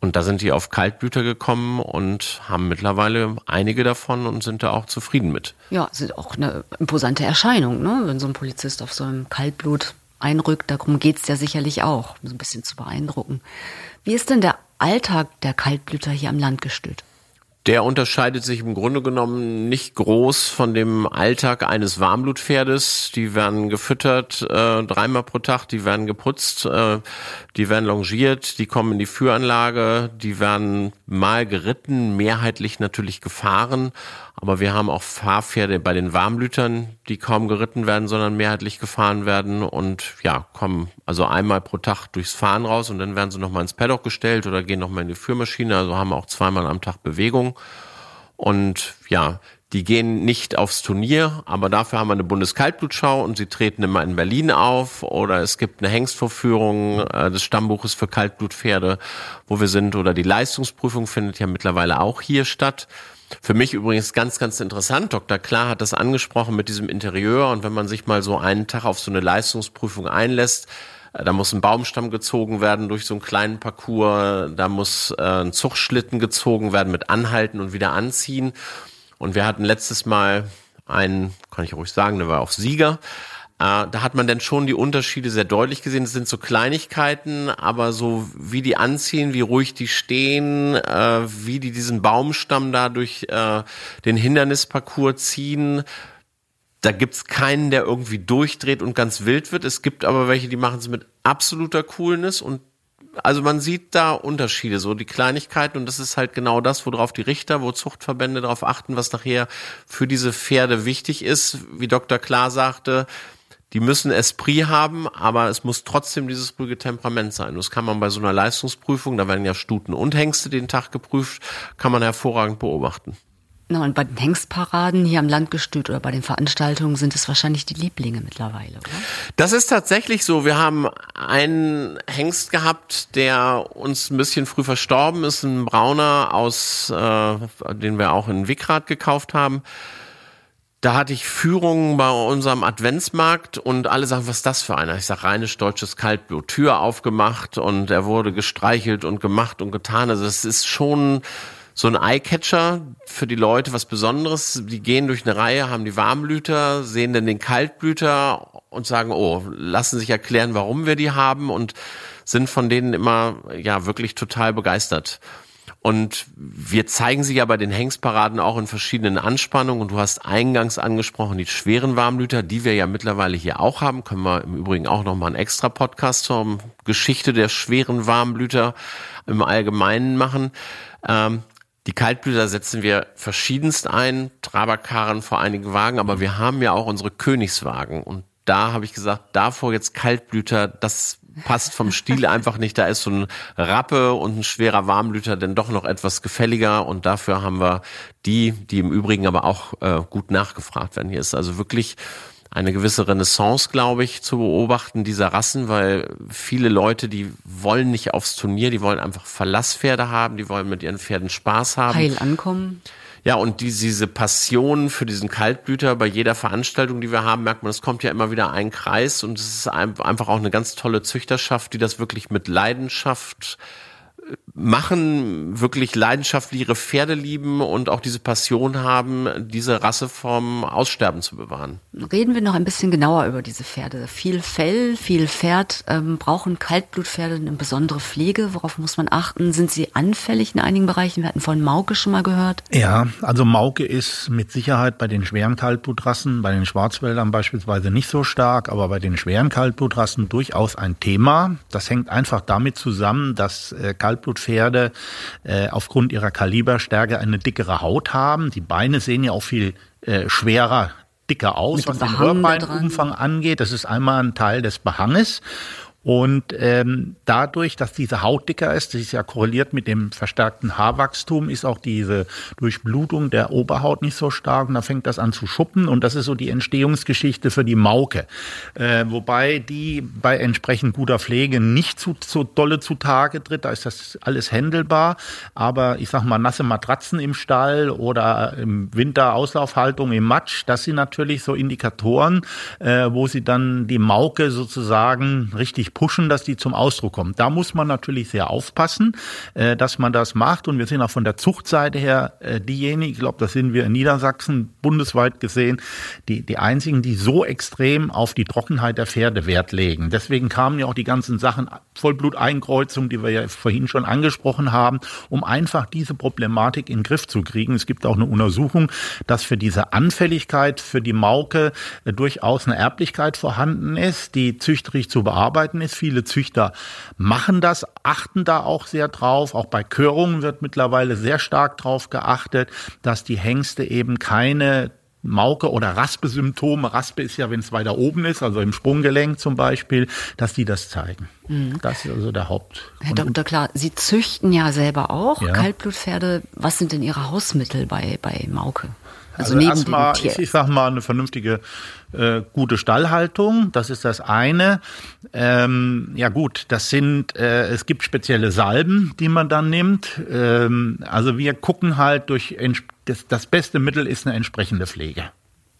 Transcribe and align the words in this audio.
Und 0.01 0.17
da 0.17 0.23
sind 0.23 0.41
die 0.41 0.51
auf 0.51 0.69
Kaltblüter 0.69 1.23
gekommen 1.23 1.79
und 1.79 2.41
haben 2.49 2.67
mittlerweile 2.67 3.37
einige 3.45 3.85
davon 3.85 4.25
und 4.25 4.43
sind 4.43 4.63
da 4.63 4.71
auch 4.71 4.87
zufrieden 4.87 5.31
mit. 5.31 5.53
Ja, 5.69 5.87
sind 5.93 6.17
auch 6.17 6.35
eine 6.35 6.65
imposante 6.77 7.23
Erscheinung, 7.23 7.81
ne? 7.81 8.01
wenn 8.05 8.19
so 8.19 8.27
ein 8.27 8.33
Polizist 8.33 8.81
auf 8.81 8.91
so 8.91 9.05
einem 9.05 9.29
Kaltblut 9.29 9.93
einrückt. 10.21 10.71
Darum 10.71 10.99
geht's 10.99 11.27
ja 11.27 11.35
sicherlich 11.35 11.83
auch, 11.83 12.15
so 12.23 12.33
ein 12.33 12.37
bisschen 12.37 12.63
zu 12.63 12.75
beeindrucken. 12.75 13.41
Wie 14.03 14.13
ist 14.13 14.29
denn 14.29 14.41
der 14.41 14.57
Alltag 14.77 15.41
der 15.41 15.53
Kaltblüter 15.53 16.11
hier 16.11 16.29
am 16.29 16.39
Landgestüt? 16.39 17.03
Der 17.67 17.83
unterscheidet 17.83 18.43
sich 18.43 18.61
im 18.61 18.73
Grunde 18.73 19.03
genommen 19.03 19.69
nicht 19.69 19.93
groß 19.93 20.47
von 20.47 20.73
dem 20.73 21.05
Alltag 21.05 21.61
eines 21.61 21.99
Warmblutpferdes. 21.99 23.11
Die 23.13 23.35
werden 23.35 23.69
gefüttert 23.69 24.41
äh, 24.41 24.83
dreimal 24.83 25.21
pro 25.21 25.37
Tag, 25.37 25.67
die 25.67 25.85
werden 25.85 26.07
geputzt, 26.07 26.65
äh, 26.65 26.97
die 27.57 27.69
werden 27.69 27.85
longiert, 27.85 28.57
die 28.57 28.65
kommen 28.65 28.93
in 28.93 28.99
die 28.99 29.05
Führanlage, 29.05 30.09
die 30.17 30.39
werden 30.39 30.91
mal 31.05 31.45
geritten, 31.45 32.17
mehrheitlich 32.17 32.79
natürlich 32.79 33.21
gefahren. 33.21 33.91
Aber 34.41 34.59
wir 34.59 34.73
haben 34.73 34.89
auch 34.89 35.03
Fahrpferde 35.03 35.79
bei 35.79 35.93
den 35.93 36.13
Warmblütern, 36.13 36.97
die 37.07 37.17
kaum 37.17 37.47
geritten 37.47 37.85
werden, 37.85 38.07
sondern 38.07 38.35
mehrheitlich 38.35 38.79
gefahren 38.79 39.27
werden 39.27 39.61
und 39.61 40.15
ja, 40.23 40.47
kommen 40.53 40.89
also 41.05 41.25
einmal 41.25 41.61
pro 41.61 41.77
Tag 41.77 42.07
durchs 42.07 42.33
Fahren 42.33 42.65
raus 42.65 42.89
und 42.89 42.97
dann 42.97 43.15
werden 43.15 43.29
sie 43.29 43.37
nochmal 43.37 43.61
ins 43.61 43.73
Paddock 43.73 44.03
gestellt 44.03 44.47
oder 44.47 44.63
gehen 44.63 44.79
nochmal 44.79 45.03
in 45.03 45.09
die 45.09 45.15
Führmaschine. 45.15 45.77
Also 45.77 45.95
haben 45.95 46.11
auch 46.11 46.25
zweimal 46.25 46.65
am 46.65 46.81
Tag 46.81 47.03
Bewegung. 47.03 47.55
Und 48.35 48.95
ja, 49.09 49.39
die 49.73 49.83
gehen 49.83 50.25
nicht 50.25 50.57
aufs 50.57 50.81
Turnier, 50.81 51.43
aber 51.45 51.69
dafür 51.69 51.99
haben 51.99 52.07
wir 52.07 52.13
eine 52.13 52.23
Bundeskaltblutschau 52.23 53.23
und 53.23 53.37
sie 53.37 53.45
treten 53.45 53.83
immer 53.83 54.01
in 54.01 54.15
Berlin 54.15 54.49
auf 54.49 55.03
oder 55.03 55.41
es 55.41 55.59
gibt 55.59 55.81
eine 55.81 55.89
Hengstvorführung 55.89 57.01
äh, 57.01 57.29
des 57.29 57.43
Stammbuches 57.43 57.93
für 57.93 58.07
Kaltblutpferde, 58.07 58.97
wo 59.47 59.61
wir 59.61 59.67
sind 59.67 59.95
oder 59.95 60.15
die 60.15 60.23
Leistungsprüfung 60.23 61.05
findet 61.05 61.37
ja 61.37 61.45
mittlerweile 61.45 62.01
auch 62.01 62.21
hier 62.21 62.43
statt. 62.43 62.87
Für 63.41 63.53
mich 63.53 63.73
übrigens 63.73 64.13
ganz, 64.13 64.39
ganz 64.39 64.59
interessant. 64.59 65.13
Dr. 65.13 65.37
Klar 65.37 65.69
hat 65.69 65.81
das 65.81 65.93
angesprochen 65.93 66.55
mit 66.55 66.67
diesem 66.67 66.89
Interieur. 66.89 67.49
Und 67.49 67.63
wenn 67.63 67.73
man 67.73 67.87
sich 67.87 68.07
mal 68.07 68.21
so 68.21 68.37
einen 68.37 68.67
Tag 68.67 68.85
auf 68.85 68.99
so 68.99 69.11
eine 69.11 69.19
Leistungsprüfung 69.19 70.07
einlässt, 70.07 70.67
äh, 71.13 71.23
da 71.23 71.33
muss 71.33 71.53
ein 71.53 71.61
Baumstamm 71.61 72.11
gezogen 72.11 72.61
werden 72.61 72.89
durch 72.89 73.05
so 73.05 73.13
einen 73.13 73.21
kleinen 73.21 73.59
Parcours. 73.59 74.51
Da 74.55 74.67
muss 74.67 75.13
äh, 75.17 75.23
ein 75.23 75.53
Zuchtschlitten 75.53 76.19
gezogen 76.19 76.73
werden 76.73 76.91
mit 76.91 77.09
Anhalten 77.09 77.59
und 77.59 77.73
wieder 77.73 77.91
anziehen. 77.91 78.53
Und 79.17 79.35
wir 79.35 79.45
hatten 79.45 79.63
letztes 79.63 80.05
Mal 80.05 80.45
einen, 80.85 81.33
kann 81.51 81.63
ich 81.63 81.73
ruhig 81.73 81.91
sagen, 81.91 82.19
der 82.19 82.27
war 82.27 82.41
auch 82.41 82.51
Sieger. 82.51 82.99
Äh, 83.61 83.87
da 83.91 84.01
hat 84.01 84.15
man 84.15 84.25
dann 84.25 84.39
schon 84.39 84.65
die 84.65 84.73
Unterschiede 84.73 85.29
sehr 85.29 85.43
deutlich 85.43 85.83
gesehen. 85.83 86.05
Es 86.05 86.13
sind 86.13 86.27
so 86.27 86.39
Kleinigkeiten, 86.39 87.47
aber 87.47 87.93
so 87.93 88.27
wie 88.35 88.63
die 88.63 88.75
anziehen, 88.75 89.35
wie 89.35 89.41
ruhig 89.41 89.75
die 89.75 89.87
stehen, 89.87 90.73
äh, 90.73 91.21
wie 91.45 91.59
die 91.59 91.71
diesen 91.71 92.01
Baumstamm 92.01 92.71
da 92.71 92.89
durch 92.89 93.27
äh, 93.29 93.61
den 94.03 94.17
Hindernisparcours 94.17 95.17
ziehen, 95.17 95.83
da 96.81 96.91
gibt's 96.91 97.25
keinen, 97.25 97.69
der 97.69 97.83
irgendwie 97.83 98.17
durchdreht 98.17 98.81
und 98.81 98.95
ganz 98.95 99.25
wild 99.25 99.51
wird. 99.51 99.63
Es 99.63 99.83
gibt 99.83 100.05
aber 100.05 100.27
welche, 100.27 100.47
die 100.47 100.57
machen 100.57 100.79
es 100.79 100.87
mit 100.87 101.05
absoluter 101.21 101.83
Coolness 101.83 102.41
und 102.41 102.61
also 103.21 103.43
man 103.43 103.59
sieht 103.59 103.93
da 103.93 104.13
Unterschiede, 104.13 104.79
so 104.79 104.95
die 104.95 105.05
Kleinigkeiten 105.05 105.77
und 105.77 105.85
das 105.85 105.99
ist 105.99 106.17
halt 106.17 106.33
genau 106.33 106.61
das, 106.61 106.87
worauf 106.87 107.13
die 107.13 107.21
Richter, 107.21 107.61
wo 107.61 107.71
Zuchtverbände 107.71 108.41
darauf 108.41 108.63
achten, 108.63 108.95
was 108.95 109.11
nachher 109.11 109.47
für 109.85 110.07
diese 110.07 110.33
Pferde 110.33 110.85
wichtig 110.85 111.23
ist. 111.23 111.59
Wie 111.73 111.89
Dr. 111.89 112.17
Klar 112.17 112.49
sagte, 112.49 113.05
die 113.73 113.79
müssen 113.79 114.11
Esprit 114.11 114.67
haben, 114.67 115.07
aber 115.07 115.49
es 115.49 115.63
muss 115.63 115.83
trotzdem 115.83 116.27
dieses 116.27 116.57
ruhige 116.59 116.77
Temperament 116.77 117.33
sein. 117.33 117.55
Das 117.55 117.71
kann 117.71 117.85
man 117.85 117.99
bei 117.99 118.09
so 118.09 118.19
einer 118.19 118.33
Leistungsprüfung, 118.33 119.17
da 119.17 119.27
werden 119.27 119.45
ja 119.45 119.53
Stuten 119.53 119.93
und 119.93 120.15
Hengste 120.15 120.49
den 120.49 120.67
Tag 120.67 120.91
geprüft, 120.91 121.41
kann 121.77 121.91
man 121.91 122.01
hervorragend 122.01 122.59
beobachten. 122.59 123.15
Na, 123.71 123.85
und 123.85 123.95
bei 123.95 124.03
den 124.03 124.17
Hengstparaden 124.17 125.05
hier 125.05 125.19
am 125.19 125.29
Landgestüt 125.29 125.89
oder 125.89 126.01
bei 126.01 126.11
den 126.11 126.23
Veranstaltungen 126.23 126.97
sind 126.97 127.15
es 127.15 127.29
wahrscheinlich 127.29 127.65
die 127.65 127.73
Lieblinge 127.73 128.19
mittlerweile, 128.19 128.79
oder? 128.79 128.89
Das 129.37 129.53
ist 129.53 129.67
tatsächlich 129.67 130.25
so. 130.25 130.43
Wir 130.43 130.57
haben 130.57 130.89
einen 131.13 131.97
Hengst 132.05 132.51
gehabt, 132.51 133.15
der 133.15 133.65
uns 133.73 134.09
ein 134.09 134.17
bisschen 134.17 134.45
früh 134.45 134.65
verstorben 134.65 135.23
ist, 135.23 135.43
ein 135.43 135.63
Brauner 135.63 136.33
aus, 136.33 136.89
äh, 136.89 137.37
den 137.75 137.97
wir 137.97 138.11
auch 138.11 138.27
in 138.27 138.49
Wickrad 138.49 138.87
gekauft 138.87 139.33
haben. 139.33 139.63
Da 140.81 140.95
hatte 140.95 141.13
ich 141.13 141.27
Führungen 141.27 141.95
bei 141.95 142.09
unserem 142.09 142.63
Adventsmarkt 142.63 143.59
und 143.59 143.85
alle 143.85 144.07
sagen, 144.07 144.25
was 144.25 144.37
ist 144.37 144.47
das 144.47 144.63
für 144.63 144.79
einer? 144.79 144.97
Ich 144.97 145.05
sage, 145.05 145.23
reines 145.23 145.55
deutsches 145.57 145.95
Kaltblut. 145.95 146.47
Tür 146.47 146.79
aufgemacht 146.79 147.59
und 147.59 147.91
er 147.91 148.05
wurde 148.05 148.33
gestreichelt 148.33 149.05
und 149.05 149.19
gemacht 149.19 149.61
und 149.61 149.71
getan. 149.71 150.09
Also 150.09 150.25
es 150.25 150.43
ist 150.43 150.65
schon 150.65 151.21
so 151.75 151.87
ein 151.87 151.95
Eyecatcher 151.95 152.81
für 153.05 153.27
die 153.27 153.35
Leute, 153.35 153.73
was 153.73 153.85
Besonderes. 153.85 154.63
Die 154.65 154.79
gehen 154.79 155.05
durch 155.05 155.23
eine 155.23 155.35
Reihe, 155.35 155.69
haben 155.69 155.85
die 155.85 155.95
Warmblüter, 155.95 156.83
sehen 156.83 157.13
dann 157.13 157.27
den 157.27 157.37
Kaltblüter 157.37 158.63
und 158.71 158.87
sagen, 158.87 159.11
oh, 159.11 159.43
lassen 159.51 159.99
sich 159.99 160.09
erklären, 160.09 160.55
warum 160.55 160.87
wir 160.87 160.95
die 160.95 161.11
haben 161.11 161.51
und 161.51 161.75
sind 162.25 162.49
von 162.49 162.69
denen 162.69 162.93
immer, 162.93 163.35
ja, 163.55 163.85
wirklich 163.85 164.15
total 164.15 164.51
begeistert. 164.51 165.19
Und 165.83 166.27
wir 166.35 166.85
zeigen 166.85 167.23
sie 167.23 167.33
ja 167.33 167.45
bei 167.45 167.57
den 167.57 167.71
Hengstparaden 167.71 168.39
auch 168.39 168.59
in 168.59 168.67
verschiedenen 168.67 169.17
Anspannungen. 169.17 169.81
Und 169.81 169.91
du 169.91 169.97
hast 169.97 170.23
eingangs 170.23 170.77
angesprochen, 170.77 171.39
die 171.39 171.47
schweren 171.47 171.95
Warmblüter, 171.95 172.43
die 172.43 172.63
wir 172.63 172.75
ja 172.75 172.85
mittlerweile 172.85 173.35
hier 173.35 173.59
auch 173.59 173.81
haben. 173.81 174.03
Können 174.03 174.21
wir 174.21 174.43
im 174.43 174.55
Übrigen 174.55 174.85
auch 174.85 175.03
nochmal 175.03 175.27
einen 175.27 175.37
extra 175.37 175.69
Podcast 175.69 176.25
zur 176.25 176.59
Geschichte 176.85 177.33
der 177.33 177.49
schweren 177.49 178.05
Warmblüter 178.05 178.75
im 179.25 179.41
Allgemeinen 179.41 180.17
machen. 180.17 180.51
Ähm, 181.07 181.41
die 181.87 181.93
Kaltblüter 181.93 182.47
setzen 182.47 182.83
wir 182.83 183.07
verschiedenst 183.15 183.87
ein, 183.87 184.29
Traberkarren 184.43 185.23
vor 185.23 185.39
einigen 185.39 185.73
Wagen, 185.73 185.97
aber 185.97 186.19
wir 186.19 186.37
haben 186.37 186.61
ja 186.61 186.73
auch 186.73 186.85
unsere 186.85 187.09
Königswagen. 187.09 188.03
Und 188.03 188.23
da 188.45 188.71
habe 188.71 188.85
ich 188.85 188.93
gesagt, 188.93 189.35
davor 189.35 189.73
jetzt 189.73 189.95
Kaltblüter, 189.95 190.67
das 190.67 191.20
passt 191.45 191.73
vom 191.73 191.91
Stil 191.91 192.25
einfach 192.25 192.57
nicht. 192.57 192.77
Da 192.77 192.87
ist 192.87 193.03
so 193.03 193.11
ein 193.11 193.27
Rappe 193.57 194.13
und 194.13 194.39
ein 194.39 194.43
schwerer 194.43 194.87
Warmblüter 194.87 195.37
denn 195.37 195.55
doch 195.55 195.69
noch 195.69 195.85
etwas 195.85 196.21
gefälliger 196.21 196.85
und 196.85 197.05
dafür 197.05 197.41
haben 197.41 197.59
wir 197.59 197.81
die, 198.25 198.51
die 198.51 198.79
im 198.79 198.91
Übrigen 198.91 199.27
aber 199.27 199.43
auch 199.43 199.73
äh, 199.81 200.01
gut 200.09 200.31
nachgefragt 200.31 200.95
werden. 200.95 201.09
Hier 201.09 201.19
ist 201.19 201.33
also 201.33 201.57
wirklich 201.57 201.97
eine 202.53 202.73
gewisse 202.73 203.07
Renaissance, 203.07 203.69
glaube 203.71 204.03
ich, 204.03 204.21
zu 204.23 204.37
beobachten 204.37 205.05
dieser 205.05 205.27
Rassen, 205.27 205.69
weil 205.69 206.13
viele 206.29 206.67
Leute, 206.67 207.07
die 207.07 207.31
wollen 207.45 207.91
nicht 207.91 208.13
aufs 208.13 208.35
Turnier, 208.35 208.69
die 208.71 208.81
wollen 208.81 208.99
einfach 208.99 209.25
Verlasspferde 209.25 210.09
haben, 210.09 210.35
die 210.35 210.49
wollen 210.49 210.67
mit 210.67 210.83
ihren 210.83 210.97
Pferden 210.97 211.29
Spaß 211.29 211.77
haben. 211.77 211.95
Heil 211.95 212.17
ankommen. 212.19 212.81
Ja, 213.23 213.35
und 213.35 213.61
die, 213.61 213.71
diese 213.71 214.07
Passion 214.07 214.89
für 214.89 215.05
diesen 215.05 215.29
Kaltblüter 215.29 215.95
bei 215.95 216.07
jeder 216.07 216.33
Veranstaltung, 216.33 217.01
die 217.01 217.11
wir 217.11 217.23
haben, 217.23 217.43
merkt 217.43 217.61
man, 217.61 217.69
es 217.69 217.81
kommt 217.81 218.01
ja 218.01 218.09
immer 218.09 218.31
wieder 218.31 218.51
ein 218.51 218.71
Kreis 218.71 219.23
und 219.23 219.37
es 219.37 219.55
ist 219.55 219.67
einfach 219.67 220.27
auch 220.27 220.37
eine 220.37 220.49
ganz 220.49 220.73
tolle 220.73 221.03
Züchterschaft, 221.03 221.73
die 221.73 221.77
das 221.77 221.99
wirklich 221.99 222.31
mit 222.31 222.47
Leidenschaft 222.47 223.59
machen, 224.53 225.59
wirklich 225.59 225.95
leidenschaftlich 225.95 226.61
ihre 226.61 226.75
Pferde 226.75 227.13
lieben 227.13 227.61
und 227.61 227.89
auch 227.89 227.99
diese 227.99 228.19
Passion 228.19 228.77
haben, 228.77 229.27
diese 229.37 229.81
Rasse 229.83 230.09
vom 230.09 230.63
Aussterben 230.63 231.21
zu 231.21 231.35
bewahren. 231.35 231.79
Reden 232.11 232.33
wir 232.33 232.41
noch 232.41 232.53
ein 232.53 232.63
bisschen 232.63 232.91
genauer 232.91 233.25
über 233.25 233.41
diese 233.41 233.63
Pferde. 233.63 234.07
Viel 234.07 234.41
Fell, 234.41 234.95
viel 234.95 235.27
Pferd. 235.27 235.83
Ähm, 235.87 236.17
brauchen 236.17 236.59
Kaltblutpferde 236.59 237.35
eine 237.35 237.51
besondere 237.51 237.99
Pflege? 237.99 238.53
Worauf 238.53 238.77
muss 238.77 238.97
man 238.97 239.07
achten? 239.09 239.53
Sind 239.53 239.71
sie 239.71 239.95
anfällig 239.95 240.55
in 240.55 240.61
einigen 240.61 240.85
Bereichen? 240.85 241.23
Wir 241.23 241.29
hatten 241.29 241.41
von 241.41 241.61
Mauke 241.61 241.95
schon 241.95 242.11
mal 242.11 242.23
gehört. 242.23 242.63
Ja, 242.71 243.07
also 243.21 243.45
Mauke 243.45 243.85
ist 243.85 244.29
mit 244.29 244.51
Sicherheit 244.51 244.97
bei 244.97 245.07
den 245.07 245.25
schweren 245.25 245.55
Kaltblutrassen, 245.55 246.41
bei 246.41 246.51
den 246.51 246.65
Schwarzwäldern 246.65 247.31
beispielsweise 247.31 247.91
nicht 247.91 248.09
so 248.09 248.23
stark, 248.23 248.69
aber 248.69 248.89
bei 248.89 248.99
den 248.99 249.17
schweren 249.17 249.49
Kaltblutrassen 249.49 250.29
durchaus 250.29 250.75
ein 250.75 250.99
Thema. 250.99 251.55
Das 251.69 251.89
hängt 251.89 252.09
einfach 252.09 252.41
damit 252.41 252.77
zusammen, 252.77 253.35
dass 253.35 253.71
äh, 253.71 253.93
Kaltblutpferde 254.41 254.91
äh, 255.43 255.69
aufgrund 255.69 256.11
ihrer 256.11 256.31
Kaliberstärke 256.31 257.19
eine 257.19 257.37
dickere 257.37 257.81
Haut 257.81 258.13
haben. 258.13 258.51
Die 258.51 258.61
Beine 258.61 258.99
sehen 258.99 259.23
ja 259.23 259.31
auch 259.31 259.43
viel 259.43 259.73
äh, 260.01 260.27
schwerer, 260.27 260.91
dicker 261.29 261.57
aus, 261.57 261.87
was 261.87 261.99
den 261.99 262.09
Röhrbeinumfang 262.09 263.11
angeht. 263.11 263.59
Das 263.59 263.71
ist 263.71 263.85
einmal 263.85 264.23
ein 264.23 264.33
Teil 264.35 264.61
des 264.61 264.79
Behanges. 264.79 265.41
Und 266.03 266.45
ähm, 266.57 267.15
dadurch, 267.25 267.75
dass 267.75 267.93
diese 267.93 268.23
Haut 268.23 268.49
dicker 268.49 268.73
ist, 268.73 268.93
das 268.93 269.01
ist 269.01 269.11
ja 269.11 269.21
korreliert 269.21 269.71
mit 269.71 269.87
dem 269.87 270.11
verstärkten 270.11 270.77
Haarwachstum, 270.77 271.47
ist 271.47 271.63
auch 271.63 271.77
diese 271.77 272.25
Durchblutung 272.57 273.29
der 273.29 273.51
Oberhaut 273.51 274.01
nicht 274.01 274.15
so 274.15 274.31
stark 274.31 274.67
und 274.67 274.73
da 274.73 274.81
fängt 274.81 275.05
das 275.05 275.19
an 275.19 275.31
zu 275.31 275.45
schuppen 275.45 275.87
und 275.87 276.03
das 276.03 276.15
ist 276.15 276.25
so 276.25 276.33
die 276.33 276.49
Entstehungsgeschichte 276.49 277.51
für 277.51 277.63
die 277.63 277.75
Mauke. 277.75 278.25
Äh, 278.73 279.05
wobei 279.09 279.59
die 279.59 280.01
bei 280.01 280.37
entsprechend 280.37 280.95
guter 280.95 281.19
Pflege 281.19 281.59
nicht 281.59 281.99
zu, 281.99 282.15
so 282.25 282.43
dolle 282.43 282.79
zutage 282.79 283.43
tritt, 283.43 283.65
da 283.65 283.69
ist 283.69 283.85
das 283.85 284.17
alles 284.21 284.51
händelbar, 284.51 285.17
aber 285.53 285.99
ich 285.99 286.09
sag 286.09 286.23
mal 286.23 286.39
nasse 286.39 286.63
Matratzen 286.63 287.19
im 287.19 287.35
Stall 287.35 287.91
oder 287.91 288.57
im 288.57 288.89
Winter 288.95 289.35
Auslaufhaltung 289.35 290.11
im 290.13 290.23
Matsch, 290.23 290.63
das 290.65 290.83
sind 290.83 290.95
natürlich 290.95 291.43
so 291.43 291.53
Indikatoren, 291.53 292.41
äh, 292.79 293.11
wo 293.11 293.27
sie 293.27 293.43
dann 293.43 293.85
die 293.85 293.99
Mauke 293.99 294.49
sozusagen 294.49 295.51
richtig 295.55 295.90
pushen, 295.93 296.29
dass 296.29 296.43
die 296.43 296.57
zum 296.57 296.73
Ausdruck 296.73 297.13
kommen. 297.13 297.33
Da 297.35 297.49
muss 297.49 297.73
man 297.73 297.87
natürlich 297.87 298.29
sehr 298.29 298.49
aufpassen, 298.49 299.15
äh, 299.53 299.75
dass 299.75 299.99
man 299.99 300.13
das 300.13 300.35
macht. 300.35 300.67
Und 300.67 300.77
wir 300.77 300.87
sind 300.87 301.01
auch 301.01 301.09
von 301.09 301.23
der 301.23 301.37
Zuchtseite 301.37 301.99
her 301.99 302.33
äh, 302.39 302.59
diejenigen, 302.59 303.11
ich 303.11 303.19
glaube, 303.19 303.37
das 303.39 303.53
sind 303.53 303.73
wir 303.73 303.85
in 303.85 303.91
Niedersachsen 303.91 304.73
bundesweit 304.81 305.39
gesehen, 305.39 305.81
die, 306.27 306.45
die 306.45 306.57
einzigen, 306.57 307.01
die 307.01 307.15
so 307.15 307.45
extrem 307.45 308.11
auf 308.11 308.33
die 308.33 308.45
Trockenheit 308.45 308.97
der 308.97 309.05
Pferde 309.05 309.45
Wert 309.45 309.71
legen. 309.71 310.09
Deswegen 310.09 310.49
kamen 310.49 310.79
ja 310.79 310.85
auch 310.85 310.93
die 310.93 311.03
ganzen 311.03 311.39
Sachen 311.39 311.69
Vollbluteinkreuzung, 311.95 313.09
die 313.09 313.21
wir 313.21 313.29
ja 313.29 313.47
vorhin 313.47 313.87
schon 313.87 314.05
angesprochen 314.05 314.71
haben, 314.71 314.99
um 315.29 315.43
einfach 315.43 315.85
diese 315.85 316.13
Problematik 316.13 316.89
in 316.89 316.99
den 316.99 317.03
Griff 317.03 317.27
zu 317.27 317.41
kriegen. 317.41 317.73
Es 317.73 317.85
gibt 317.85 318.05
auch 318.05 318.15
eine 318.15 318.25
Untersuchung, 318.25 318.91
dass 319.27 319.43
für 319.43 319.57
diese 319.57 319.93
Anfälligkeit 319.93 320.79
für 320.79 321.01
die 321.01 321.13
Mauke 321.13 321.71
äh, 322.05 322.13
durchaus 322.13 322.67
eine 322.67 322.77
Erblichkeit 322.77 323.37
vorhanden 323.37 323.97
ist, 323.97 324.35
die 324.35 324.57
züchterisch 324.57 325.09
zu 325.09 325.23
bearbeiten 325.23 325.80
ist. 325.81 325.95
Viele 325.95 326.23
Züchter 326.23 326.73
machen 327.17 327.61
das, 327.61 327.85
achten 328.03 328.45
da 328.45 328.61
auch 328.61 328.87
sehr 328.87 329.07
drauf. 329.07 329.55
Auch 329.55 329.65
bei 329.65 329.83
Körungen 329.83 330.41
wird 330.41 330.61
mittlerweile 330.61 331.15
sehr 331.15 331.39
stark 331.39 331.77
drauf 331.77 332.09
geachtet, 332.09 332.69
dass 333.01 333.23
die 333.23 333.37
Hengste 333.37 333.83
eben 333.83 334.19
keine 334.19 334.91
Mauke 335.23 335.71
oder 335.71 335.95
Raspe-Symptome, 335.95 336.93
Raspe 336.93 337.21
ist 337.21 337.37
ja, 337.37 337.49
wenn 337.49 337.59
es 337.59 337.71
weiter 337.71 337.97
oben 337.97 338.25
ist, 338.25 338.41
also 338.41 338.59
im 338.59 338.73
Sprunggelenk 338.73 339.39
zum 339.39 339.55
Beispiel, 339.55 340.07
dass 340.37 340.53
die 340.53 340.65
das 340.65 340.89
zeigen. 340.89 341.29
Mhm. 341.47 341.79
Das 341.81 342.05
ist 342.05 342.11
also 342.11 342.31
der 342.31 342.49
Haupt. 342.49 342.91
Herr 343.01 343.13
Dr. 343.13 343.43
Klar, 343.43 343.69
Sie 343.73 343.93
züchten 343.93 344.51
ja 344.51 344.71
selber 344.71 345.11
auch 345.11 345.41
ja. 345.41 345.53
Kaltblutpferde. 345.53 346.41
Was 346.53 346.79
sind 346.79 346.91
denn 346.91 347.03
Ihre 347.03 347.29
Hausmittel 347.29 347.85
bei, 347.85 348.17
bei 348.21 348.47
Mauke? 348.49 348.89
Also, 349.37 349.55
also 349.55 349.67
erstmal, 349.67 350.13
ich, 350.23 350.39
ich 350.39 350.49
sag 350.49 350.67
mal, 350.67 350.87
eine 350.87 351.01
vernünftige, 351.01 351.59
äh, 352.13 352.41
gute 352.53 352.77
Stallhaltung, 352.77 353.71
das 353.71 353.89
ist 353.89 354.05
das 354.05 354.21
eine. 354.21 354.81
Ähm, 355.33 356.11
ja 356.15 356.29
gut, 356.29 356.65
das 356.67 356.89
sind, 356.89 357.35
äh, 357.35 357.67
es 357.69 357.85
gibt 357.85 358.03
spezielle 358.03 358.51
Salben, 358.51 359.13
die 359.19 359.29
man 359.29 359.49
dann 359.49 359.69
nimmt. 359.69 360.21
Ähm, 360.29 360.99
also 361.01 361.37
wir 361.37 361.53
gucken 361.53 361.97
halt 361.97 362.29
durch, 362.29 362.57
das, 363.05 363.27
das 363.27 363.45
beste 363.45 363.79
Mittel 363.79 364.07
ist 364.07 364.27
eine 364.27 364.35
entsprechende 364.35 364.85
Pflege. 364.85 365.31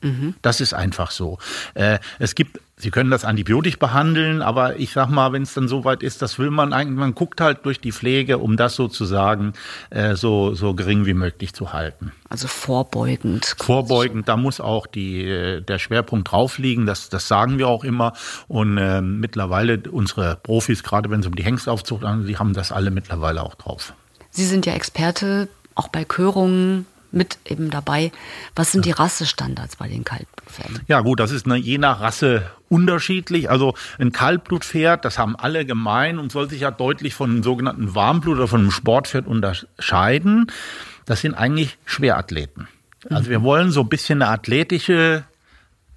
Mhm. 0.02 0.36
Das 0.42 0.62
ist 0.62 0.74
einfach 0.74 1.12
so. 1.12 1.38
Äh, 1.74 2.00
es 2.20 2.36
gibt 2.36 2.60
Sie 2.82 2.90
können 2.90 3.12
das 3.12 3.26
antibiotisch 3.26 3.78
behandeln, 3.78 4.42
aber 4.42 4.78
ich 4.78 4.92
sag 4.92 5.08
mal, 5.10 5.34
wenn 5.34 5.44
es 5.44 5.54
dann 5.54 5.68
so 5.68 5.86
weit 5.86 6.02
ist, 6.02 6.24
das 6.24 6.40
will 6.40 6.50
man 6.50 6.74
eigentlich, 6.74 6.98
man 6.98 7.14
guckt 7.14 7.40
halt 7.40 7.64
durch 7.64 7.80
die 7.80 7.92
Pflege, 7.92 8.40
um 8.40 8.58
das 8.58 8.76
sozusagen 8.76 9.54
äh, 9.92 10.16
so, 10.16 10.56
so 10.56 10.74
gering 10.74 11.06
wie 11.06 11.14
möglich 11.14 11.54
zu 11.54 11.74
halten. 11.74 12.12
Also 12.28 12.48
vorbeugend. 12.48 13.56
Vorbeugend, 13.60 14.28
da 14.28 14.36
muss 14.36 14.60
auch 14.60 14.88
die, 14.88 15.24
äh, 15.24 15.62
der 15.62 15.78
Schwerpunkt 15.78 16.32
drauf 16.32 16.58
liegen, 16.58 16.88
das, 16.88 17.10
das 17.10 17.28
sagen 17.28 17.60
wir 17.60 17.68
auch 17.68 17.84
immer. 17.84 18.14
Und 18.48 18.80
äh, 18.80 19.02
mittlerweile 19.02 19.80
unsere 19.92 20.38
Profis, 20.42 20.82
gerade 20.82 21.12
wenn 21.12 21.20
es 21.20 21.28
um 21.28 21.36
die 21.36 21.44
Hengstaufzucht 21.44 22.02
geht, 22.02 22.28
die 22.28 22.38
haben 22.38 22.54
das 22.54 22.72
alle 22.72 22.90
mittlerweile 22.90 23.44
auch 23.44 23.54
drauf. 23.54 23.94
Sie 24.32 24.46
sind 24.46 24.66
ja 24.66 24.74
Experte, 24.74 25.50
auch 25.76 25.90
bei 25.90 26.04
Körungen, 26.04 26.88
mit 27.12 27.38
eben 27.46 27.70
dabei. 27.70 28.12
Was 28.56 28.72
sind 28.72 28.86
die 28.86 28.92
Rassestandards 28.92 29.76
bei 29.76 29.88
den 29.88 30.04
Kaltblutpferden? 30.04 30.82
Ja 30.88 31.02
gut, 31.02 31.20
das 31.20 31.32
ist 31.32 31.46
eine, 31.46 31.58
je 31.58 31.78
nach 31.78 32.02
Rasse 32.02 32.44
unterschiedlich. 32.70 33.50
Also 33.50 33.74
ein 34.00 34.12
Kaltblutpferd, 34.12 35.04
das 35.06 35.18
haben 35.18 35.36
alle 35.36 35.66
gemein 35.66 36.20
und 36.20 36.32
soll 36.32 36.50
sich 36.50 36.62
ja 36.62 36.72
deutlich 36.72 37.14
von 37.14 37.30
einem 37.30 37.44
sogenannten 37.44 37.96
Warmblut 37.96 38.38
oder 38.38 38.48
von 38.48 38.62
einem 38.62 38.72
Sportpferd 38.72 39.28
unterscheiden. 39.28 40.48
Das 41.06 41.22
sind 41.22 41.34
eigentlich 41.34 41.78
Schwerathleten. 41.86 42.68
Also 43.10 43.30
wir 43.30 43.42
wollen 43.42 43.72
so 43.72 43.82
ein 43.82 43.90
bisschen 43.90 44.22
eine 44.22 44.32
athletische 44.32 45.24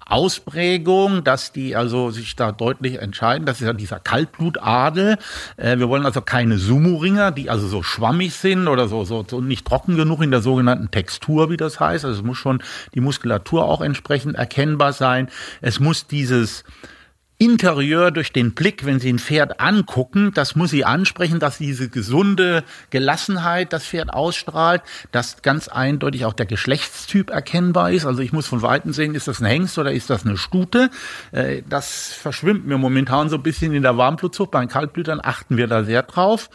Ausprägung, 0.05 1.23
dass 1.23 1.51
die 1.51 1.75
also 1.75 2.11
sich 2.11 2.35
da 2.35 2.51
deutlich 2.51 3.01
entscheiden. 3.01 3.45
Das 3.45 3.59
ist 3.59 3.67
ja 3.67 3.73
dieser 3.73 3.99
Kaltblutadel. 3.99 5.17
Äh, 5.57 5.79
wir 5.79 5.89
wollen 5.89 6.05
also 6.05 6.21
keine 6.21 6.59
Sumo-Ringer, 6.59 7.31
die 7.31 7.49
also 7.49 7.67
so 7.67 7.81
schwammig 7.81 8.33
sind 8.33 8.67
oder 8.67 8.87
so, 8.87 9.03
so, 9.03 9.25
so 9.27 9.41
nicht 9.41 9.65
trocken 9.65 9.97
genug 9.97 10.21
in 10.21 10.31
der 10.31 10.41
sogenannten 10.41 10.91
Textur, 10.91 11.49
wie 11.49 11.57
das 11.57 11.79
heißt. 11.79 12.05
Also 12.05 12.19
es 12.19 12.25
muss 12.25 12.37
schon 12.37 12.61
die 12.93 13.01
Muskulatur 13.01 13.65
auch 13.65 13.81
entsprechend 13.81 14.35
erkennbar 14.35 14.93
sein. 14.93 15.29
Es 15.61 15.79
muss 15.79 16.05
dieses 16.05 16.63
Interieur 17.37 18.11
durch 18.11 18.31
den 18.31 18.53
Blick, 18.53 18.85
wenn 18.85 18.99
Sie 18.99 19.11
ein 19.11 19.19
Pferd 19.19 19.59
angucken, 19.59 20.31
das 20.33 20.55
muss 20.55 20.69
Sie 20.69 20.85
ansprechen, 20.85 21.39
dass 21.39 21.57
diese 21.57 21.89
gesunde 21.89 22.63
Gelassenheit 22.91 23.73
das 23.73 23.85
Pferd 23.85 24.13
ausstrahlt, 24.13 24.81
dass 25.11 25.41
ganz 25.41 25.67
eindeutig 25.67 26.23
auch 26.23 26.31
der 26.31 26.45
Geschlechtstyp 26.45 27.29
erkennbar 27.29 27.91
ist. 27.91 28.05
Also 28.05 28.21
ich 28.21 28.31
muss 28.31 28.47
von 28.47 28.61
Weitem 28.61 28.93
sehen, 28.93 29.15
ist 29.15 29.27
das 29.27 29.41
ein 29.41 29.47
Hengst 29.47 29.77
oder 29.77 29.91
ist 29.91 30.09
das 30.09 30.25
eine 30.25 30.37
Stute? 30.37 30.89
Äh, 31.33 31.61
das 31.67 32.13
verschwimmt 32.13 32.65
mir 32.65 32.77
momentan 32.77 33.27
so 33.27 33.35
ein 33.35 33.43
bisschen 33.43 33.73
in 33.73 33.83
der 33.83 33.97
Warmblutzucht. 33.97 34.51
Bei 34.51 34.61
den 34.61 34.69
Kaltblütern 34.69 35.19
achten 35.21 35.57
wir 35.57 35.67
da 35.67 35.83
sehr 35.83 36.03
drauf. 36.03 36.49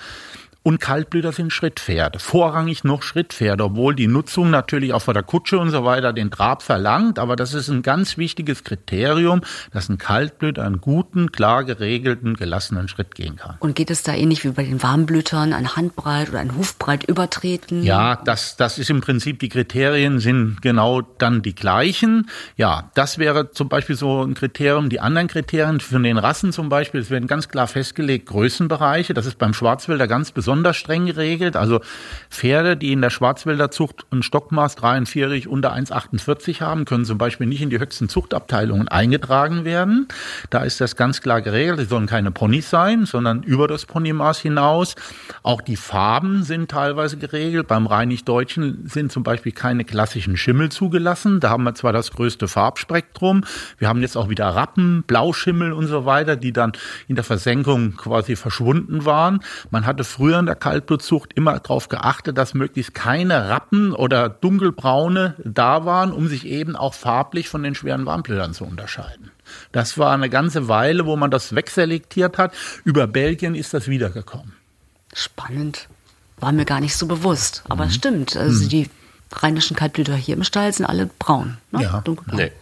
Und 0.62 0.78
Kaltblüter 0.78 1.32
sind 1.32 1.54
Schrittpferde, 1.54 2.18
vorrangig 2.18 2.84
noch 2.84 3.02
Schrittpferde, 3.02 3.64
obwohl 3.64 3.94
die 3.94 4.08
Nutzung 4.08 4.50
natürlich 4.50 4.92
auch 4.92 5.00
vor 5.00 5.14
der 5.14 5.22
Kutsche 5.22 5.58
und 5.58 5.70
so 5.70 5.86
weiter 5.86 6.12
den 6.12 6.30
Trab 6.30 6.62
verlangt. 6.62 7.18
Aber 7.18 7.34
das 7.34 7.54
ist 7.54 7.70
ein 7.70 7.80
ganz 7.80 8.18
wichtiges 8.18 8.62
Kriterium, 8.62 9.40
dass 9.72 9.88
ein 9.88 9.96
Kaltblüter 9.96 10.62
einen 10.62 10.82
guten, 10.82 11.32
klar 11.32 11.64
geregelten, 11.64 12.34
gelassenen 12.34 12.88
Schritt 12.88 13.14
gehen 13.14 13.36
kann. 13.36 13.56
Und 13.60 13.74
geht 13.74 13.90
es 13.90 14.02
da 14.02 14.12
ähnlich 14.12 14.44
wie 14.44 14.50
bei 14.50 14.64
den 14.64 14.82
Warmblütern, 14.82 15.54
ein 15.54 15.76
Handbreit 15.76 16.28
oder 16.28 16.40
ein 16.40 16.54
Hufbreit 16.54 17.04
übertreten? 17.04 17.82
Ja, 17.82 18.16
das, 18.16 18.58
das 18.58 18.76
ist 18.76 18.90
im 18.90 19.00
Prinzip, 19.00 19.38
die 19.38 19.48
Kriterien 19.48 20.20
sind 20.20 20.60
genau 20.60 21.00
dann 21.00 21.40
die 21.40 21.54
gleichen. 21.54 22.28
Ja, 22.56 22.90
das 22.92 23.16
wäre 23.16 23.52
zum 23.52 23.70
Beispiel 23.70 23.96
so 23.96 24.22
ein 24.22 24.34
Kriterium. 24.34 24.90
Die 24.90 25.00
anderen 25.00 25.28
Kriterien 25.28 25.80
für 25.80 25.98
den 25.98 26.18
Rassen 26.18 26.52
zum 26.52 26.68
Beispiel, 26.68 27.00
es 27.00 27.08
werden 27.08 27.28
ganz 27.28 27.48
klar 27.48 27.66
festgelegt, 27.66 28.26
Größenbereiche. 28.26 29.14
Das 29.14 29.24
ist 29.24 29.38
beim 29.38 29.54
Schwarzwälder 29.54 30.06
ganz 30.06 30.32
besonders 30.32 30.49
besonders 30.50 30.76
streng 30.78 31.06
geregelt. 31.06 31.54
Also 31.54 31.80
Pferde, 32.28 32.76
die 32.76 32.90
in 32.90 33.00
der 33.00 33.10
Schwarzwälder 33.10 33.70
Zucht 33.70 34.04
ein 34.10 34.24
Stockmaß 34.24 34.74
43 34.74 35.46
unter 35.46 35.72
1,48 35.72 36.60
haben, 36.60 36.86
können 36.86 37.04
zum 37.04 37.18
Beispiel 37.18 37.46
nicht 37.46 37.62
in 37.62 37.70
die 37.70 37.78
höchsten 37.78 38.08
Zuchtabteilungen 38.08 38.88
eingetragen 38.88 39.64
werden. 39.64 40.08
Da 40.50 40.64
ist 40.64 40.80
das 40.80 40.96
ganz 40.96 41.20
klar 41.20 41.40
geregelt. 41.40 41.78
Sie 41.78 41.84
sollen 41.84 42.08
keine 42.08 42.32
Ponys 42.32 42.68
sein, 42.68 43.06
sondern 43.06 43.44
über 43.44 43.68
das 43.68 43.86
Ponymaß 43.86 44.40
hinaus. 44.40 44.96
Auch 45.44 45.60
die 45.60 45.76
Farben 45.76 46.42
sind 46.42 46.68
teilweise 46.68 47.16
geregelt. 47.16 47.68
Beim 47.68 47.86
Rheinig-Deutschen 47.86 48.88
sind 48.88 49.12
zum 49.12 49.22
Beispiel 49.22 49.52
keine 49.52 49.84
klassischen 49.84 50.36
Schimmel 50.36 50.70
zugelassen. 50.72 51.38
Da 51.38 51.50
haben 51.50 51.62
wir 51.62 51.76
zwar 51.76 51.92
das 51.92 52.10
größte 52.10 52.48
Farbspektrum. 52.48 53.44
Wir 53.78 53.86
haben 53.86 54.00
jetzt 54.00 54.16
auch 54.16 54.28
wieder 54.28 54.48
Rappen, 54.48 55.04
Blauschimmel 55.06 55.72
und 55.72 55.86
so 55.86 56.06
weiter, 56.06 56.34
die 56.34 56.52
dann 56.52 56.72
in 57.06 57.14
der 57.14 57.24
Versenkung 57.24 57.96
quasi 57.96 58.34
verschwunden 58.34 59.04
waren. 59.04 59.44
Man 59.70 59.86
hatte 59.86 60.02
früher 60.02 60.39
in 60.40 60.46
der 60.46 60.56
Kaltblutzucht 60.56 61.32
immer 61.34 61.58
darauf 61.58 61.88
geachtet, 61.88 62.36
dass 62.36 62.54
möglichst 62.54 62.94
keine 62.94 63.48
Rappen 63.48 63.92
oder 63.92 64.28
dunkelbraune 64.28 65.36
da 65.44 65.84
waren, 65.84 66.12
um 66.12 66.28
sich 66.28 66.46
eben 66.46 66.76
auch 66.76 66.94
farblich 66.94 67.48
von 67.48 67.62
den 67.62 67.74
schweren 67.74 68.06
Warmblütern 68.06 68.52
zu 68.52 68.64
unterscheiden. 68.64 69.30
Das 69.72 69.98
war 69.98 70.12
eine 70.12 70.30
ganze 70.30 70.68
Weile, 70.68 71.06
wo 71.06 71.16
man 71.16 71.30
das 71.30 71.54
wegselektiert 71.54 72.38
hat. 72.38 72.52
Über 72.84 73.06
Belgien 73.06 73.54
ist 73.54 73.74
das 73.74 73.88
wiedergekommen. 73.88 74.52
Spannend. 75.12 75.88
War 76.38 76.52
mir 76.52 76.64
gar 76.64 76.80
nicht 76.80 76.96
so 76.96 77.06
bewusst. 77.06 77.62
Aber 77.68 77.86
mhm. 77.86 77.90
stimmt. 77.90 78.36
Also 78.36 78.64
mhm. 78.64 78.68
die 78.68 78.90
rheinischen 79.32 79.76
Kaltblüter 79.76 80.14
hier 80.14 80.36
im 80.36 80.44
Stall 80.44 80.72
sind 80.72 80.86
alle 80.86 81.06
braun. 81.06 81.58
Ne? 81.70 81.82
Ja. 81.82 82.00
Dunkelbraun. 82.00 82.38
Nee. 82.38 82.52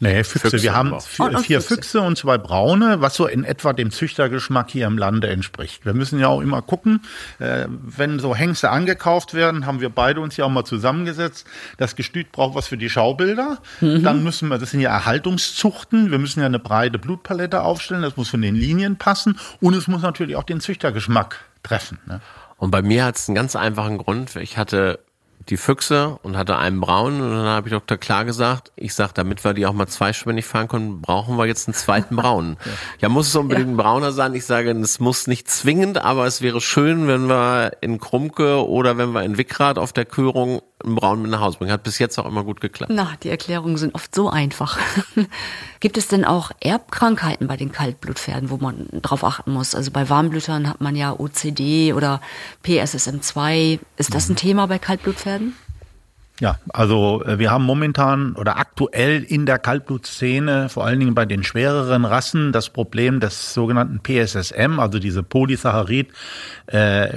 Nee, 0.00 0.24
Füchse. 0.24 0.50
Füchse 0.50 0.62
wir 0.62 0.74
haben 0.74 1.00
vier, 1.00 1.30
oh, 1.34 1.38
vier 1.38 1.60
Füchse. 1.60 1.74
Füchse. 1.74 2.00
und 2.00 2.18
zwei 2.18 2.36
braune, 2.36 3.00
was 3.00 3.14
so 3.14 3.26
in 3.26 3.44
etwa 3.44 3.72
dem 3.72 3.90
Züchtergeschmack 3.90 4.70
hier 4.70 4.86
im 4.86 4.98
Lande 4.98 5.28
entspricht. 5.28 5.86
Wir 5.86 5.94
müssen 5.94 6.18
ja 6.18 6.28
auch 6.28 6.40
immer 6.40 6.62
gucken, 6.62 7.02
äh, 7.38 7.66
wenn 7.68 8.18
so 8.18 8.34
Hengste 8.34 8.70
angekauft 8.70 9.34
werden, 9.34 9.66
haben 9.66 9.80
wir 9.80 9.90
beide 9.90 10.20
uns 10.20 10.36
ja 10.36 10.44
auch 10.44 10.50
mal 10.50 10.64
zusammengesetzt. 10.64 11.46
Das 11.78 11.94
Gestüt 11.94 12.32
braucht 12.32 12.54
was 12.54 12.66
für 12.66 12.76
die 12.76 12.90
Schaubilder. 12.90 13.58
Mhm. 13.80 14.02
Dann 14.02 14.24
müssen 14.24 14.48
wir, 14.48 14.58
das 14.58 14.72
sind 14.72 14.80
ja 14.80 14.90
Erhaltungszuchten, 14.90 16.10
wir 16.10 16.18
müssen 16.18 16.40
ja 16.40 16.46
eine 16.46 16.58
breite 16.58 16.98
Blutpalette 16.98 17.62
aufstellen, 17.62 18.02
das 18.02 18.16
muss 18.16 18.28
von 18.28 18.42
den 18.42 18.56
Linien 18.56 18.96
passen 18.96 19.38
und 19.60 19.74
es 19.74 19.86
muss 19.86 20.02
natürlich 20.02 20.36
auch 20.36 20.42
den 20.42 20.60
Züchtergeschmack 20.60 21.44
treffen. 21.62 21.98
Ne? 22.06 22.20
Und 22.56 22.70
bei 22.70 22.82
mir 22.82 23.04
hat 23.04 23.16
es 23.16 23.28
einen 23.28 23.36
ganz 23.36 23.56
einfachen 23.56 23.98
Grund. 23.98 24.36
Ich 24.36 24.58
hatte 24.58 24.98
die 25.48 25.56
Füchse 25.56 26.18
und 26.22 26.36
hatte 26.36 26.56
einen 26.56 26.80
braunen 26.80 27.20
und 27.20 27.30
dann 27.30 27.46
habe 27.46 27.68
ich 27.68 27.72
Dr. 27.72 27.98
Klar 27.98 28.24
gesagt, 28.24 28.72
ich 28.76 28.94
sag, 28.94 29.12
damit 29.12 29.44
wir 29.44 29.52
die 29.54 29.66
auch 29.66 29.72
mal 29.72 29.86
zweispännig 29.86 30.46
fahren 30.46 30.68
können, 30.68 31.00
brauchen 31.00 31.36
wir 31.36 31.46
jetzt 31.46 31.68
einen 31.68 31.74
zweiten 31.74 32.16
braunen. 32.24 32.56
ja. 32.64 32.72
ja, 33.02 33.08
muss 33.08 33.28
es 33.28 33.36
unbedingt 33.36 33.68
ein 33.68 33.76
brauner 33.76 34.12
sein? 34.12 34.34
Ich 34.34 34.46
sage, 34.46 34.70
es 34.70 35.00
muss 35.00 35.26
nicht 35.26 35.50
zwingend, 35.50 35.98
aber 35.98 36.26
es 36.26 36.42
wäre 36.42 36.60
schön, 36.60 37.06
wenn 37.06 37.28
wir 37.28 37.72
in 37.80 37.98
Krumke 37.98 38.66
oder 38.66 38.96
wenn 38.96 39.12
wir 39.12 39.22
in 39.22 39.38
Wickrad 39.38 39.78
auf 39.78 39.92
der 39.92 40.04
Körung 40.04 40.62
einen 40.84 40.96
braunen 40.96 41.22
mit 41.22 41.30
nach 41.30 41.40
Hause 41.40 41.58
bringen. 41.58 41.72
Hat 41.72 41.82
bis 41.82 41.98
jetzt 41.98 42.18
auch 42.18 42.26
immer 42.26 42.44
gut 42.44 42.60
geklappt. 42.60 42.92
Na, 42.94 43.12
die 43.22 43.30
Erklärungen 43.30 43.76
sind 43.76 43.94
oft 43.94 44.14
so 44.14 44.28
einfach. 44.28 44.78
Gibt 45.84 45.98
es 45.98 46.08
denn 46.08 46.24
auch 46.24 46.50
Erbkrankheiten 46.60 47.46
bei 47.46 47.58
den 47.58 47.70
Kaltblutpferden, 47.70 48.48
wo 48.48 48.56
man 48.56 48.86
drauf 49.02 49.22
achten 49.22 49.52
muss? 49.52 49.74
Also 49.74 49.90
bei 49.90 50.08
Warmblütern 50.08 50.66
hat 50.66 50.80
man 50.80 50.96
ja 50.96 51.12
OCD 51.12 51.92
oder 51.92 52.22
PSSM2. 52.64 53.80
Ist 53.98 54.14
das 54.14 54.30
ein 54.30 54.32
mhm. 54.32 54.36
Thema 54.36 54.66
bei 54.66 54.78
Kaltblutpferden? 54.78 55.52
Ja, 56.40 56.58
also 56.72 57.22
äh, 57.24 57.38
wir 57.38 57.50
haben 57.50 57.64
momentan 57.64 58.34
oder 58.34 58.56
aktuell 58.56 59.22
in 59.24 59.44
der 59.44 59.58
Kaltblutszene, 59.58 60.70
vor 60.70 60.86
allen 60.86 61.00
Dingen 61.00 61.14
bei 61.14 61.26
den 61.26 61.44
schwereren 61.44 62.06
Rassen, 62.06 62.52
das 62.52 62.70
Problem 62.70 63.20
des 63.20 63.52
sogenannten 63.52 64.00
PSSM, 64.02 64.80
also 64.80 64.98
diese 64.98 65.22
Polysaccharid 65.22 66.08
äh. 66.66 67.08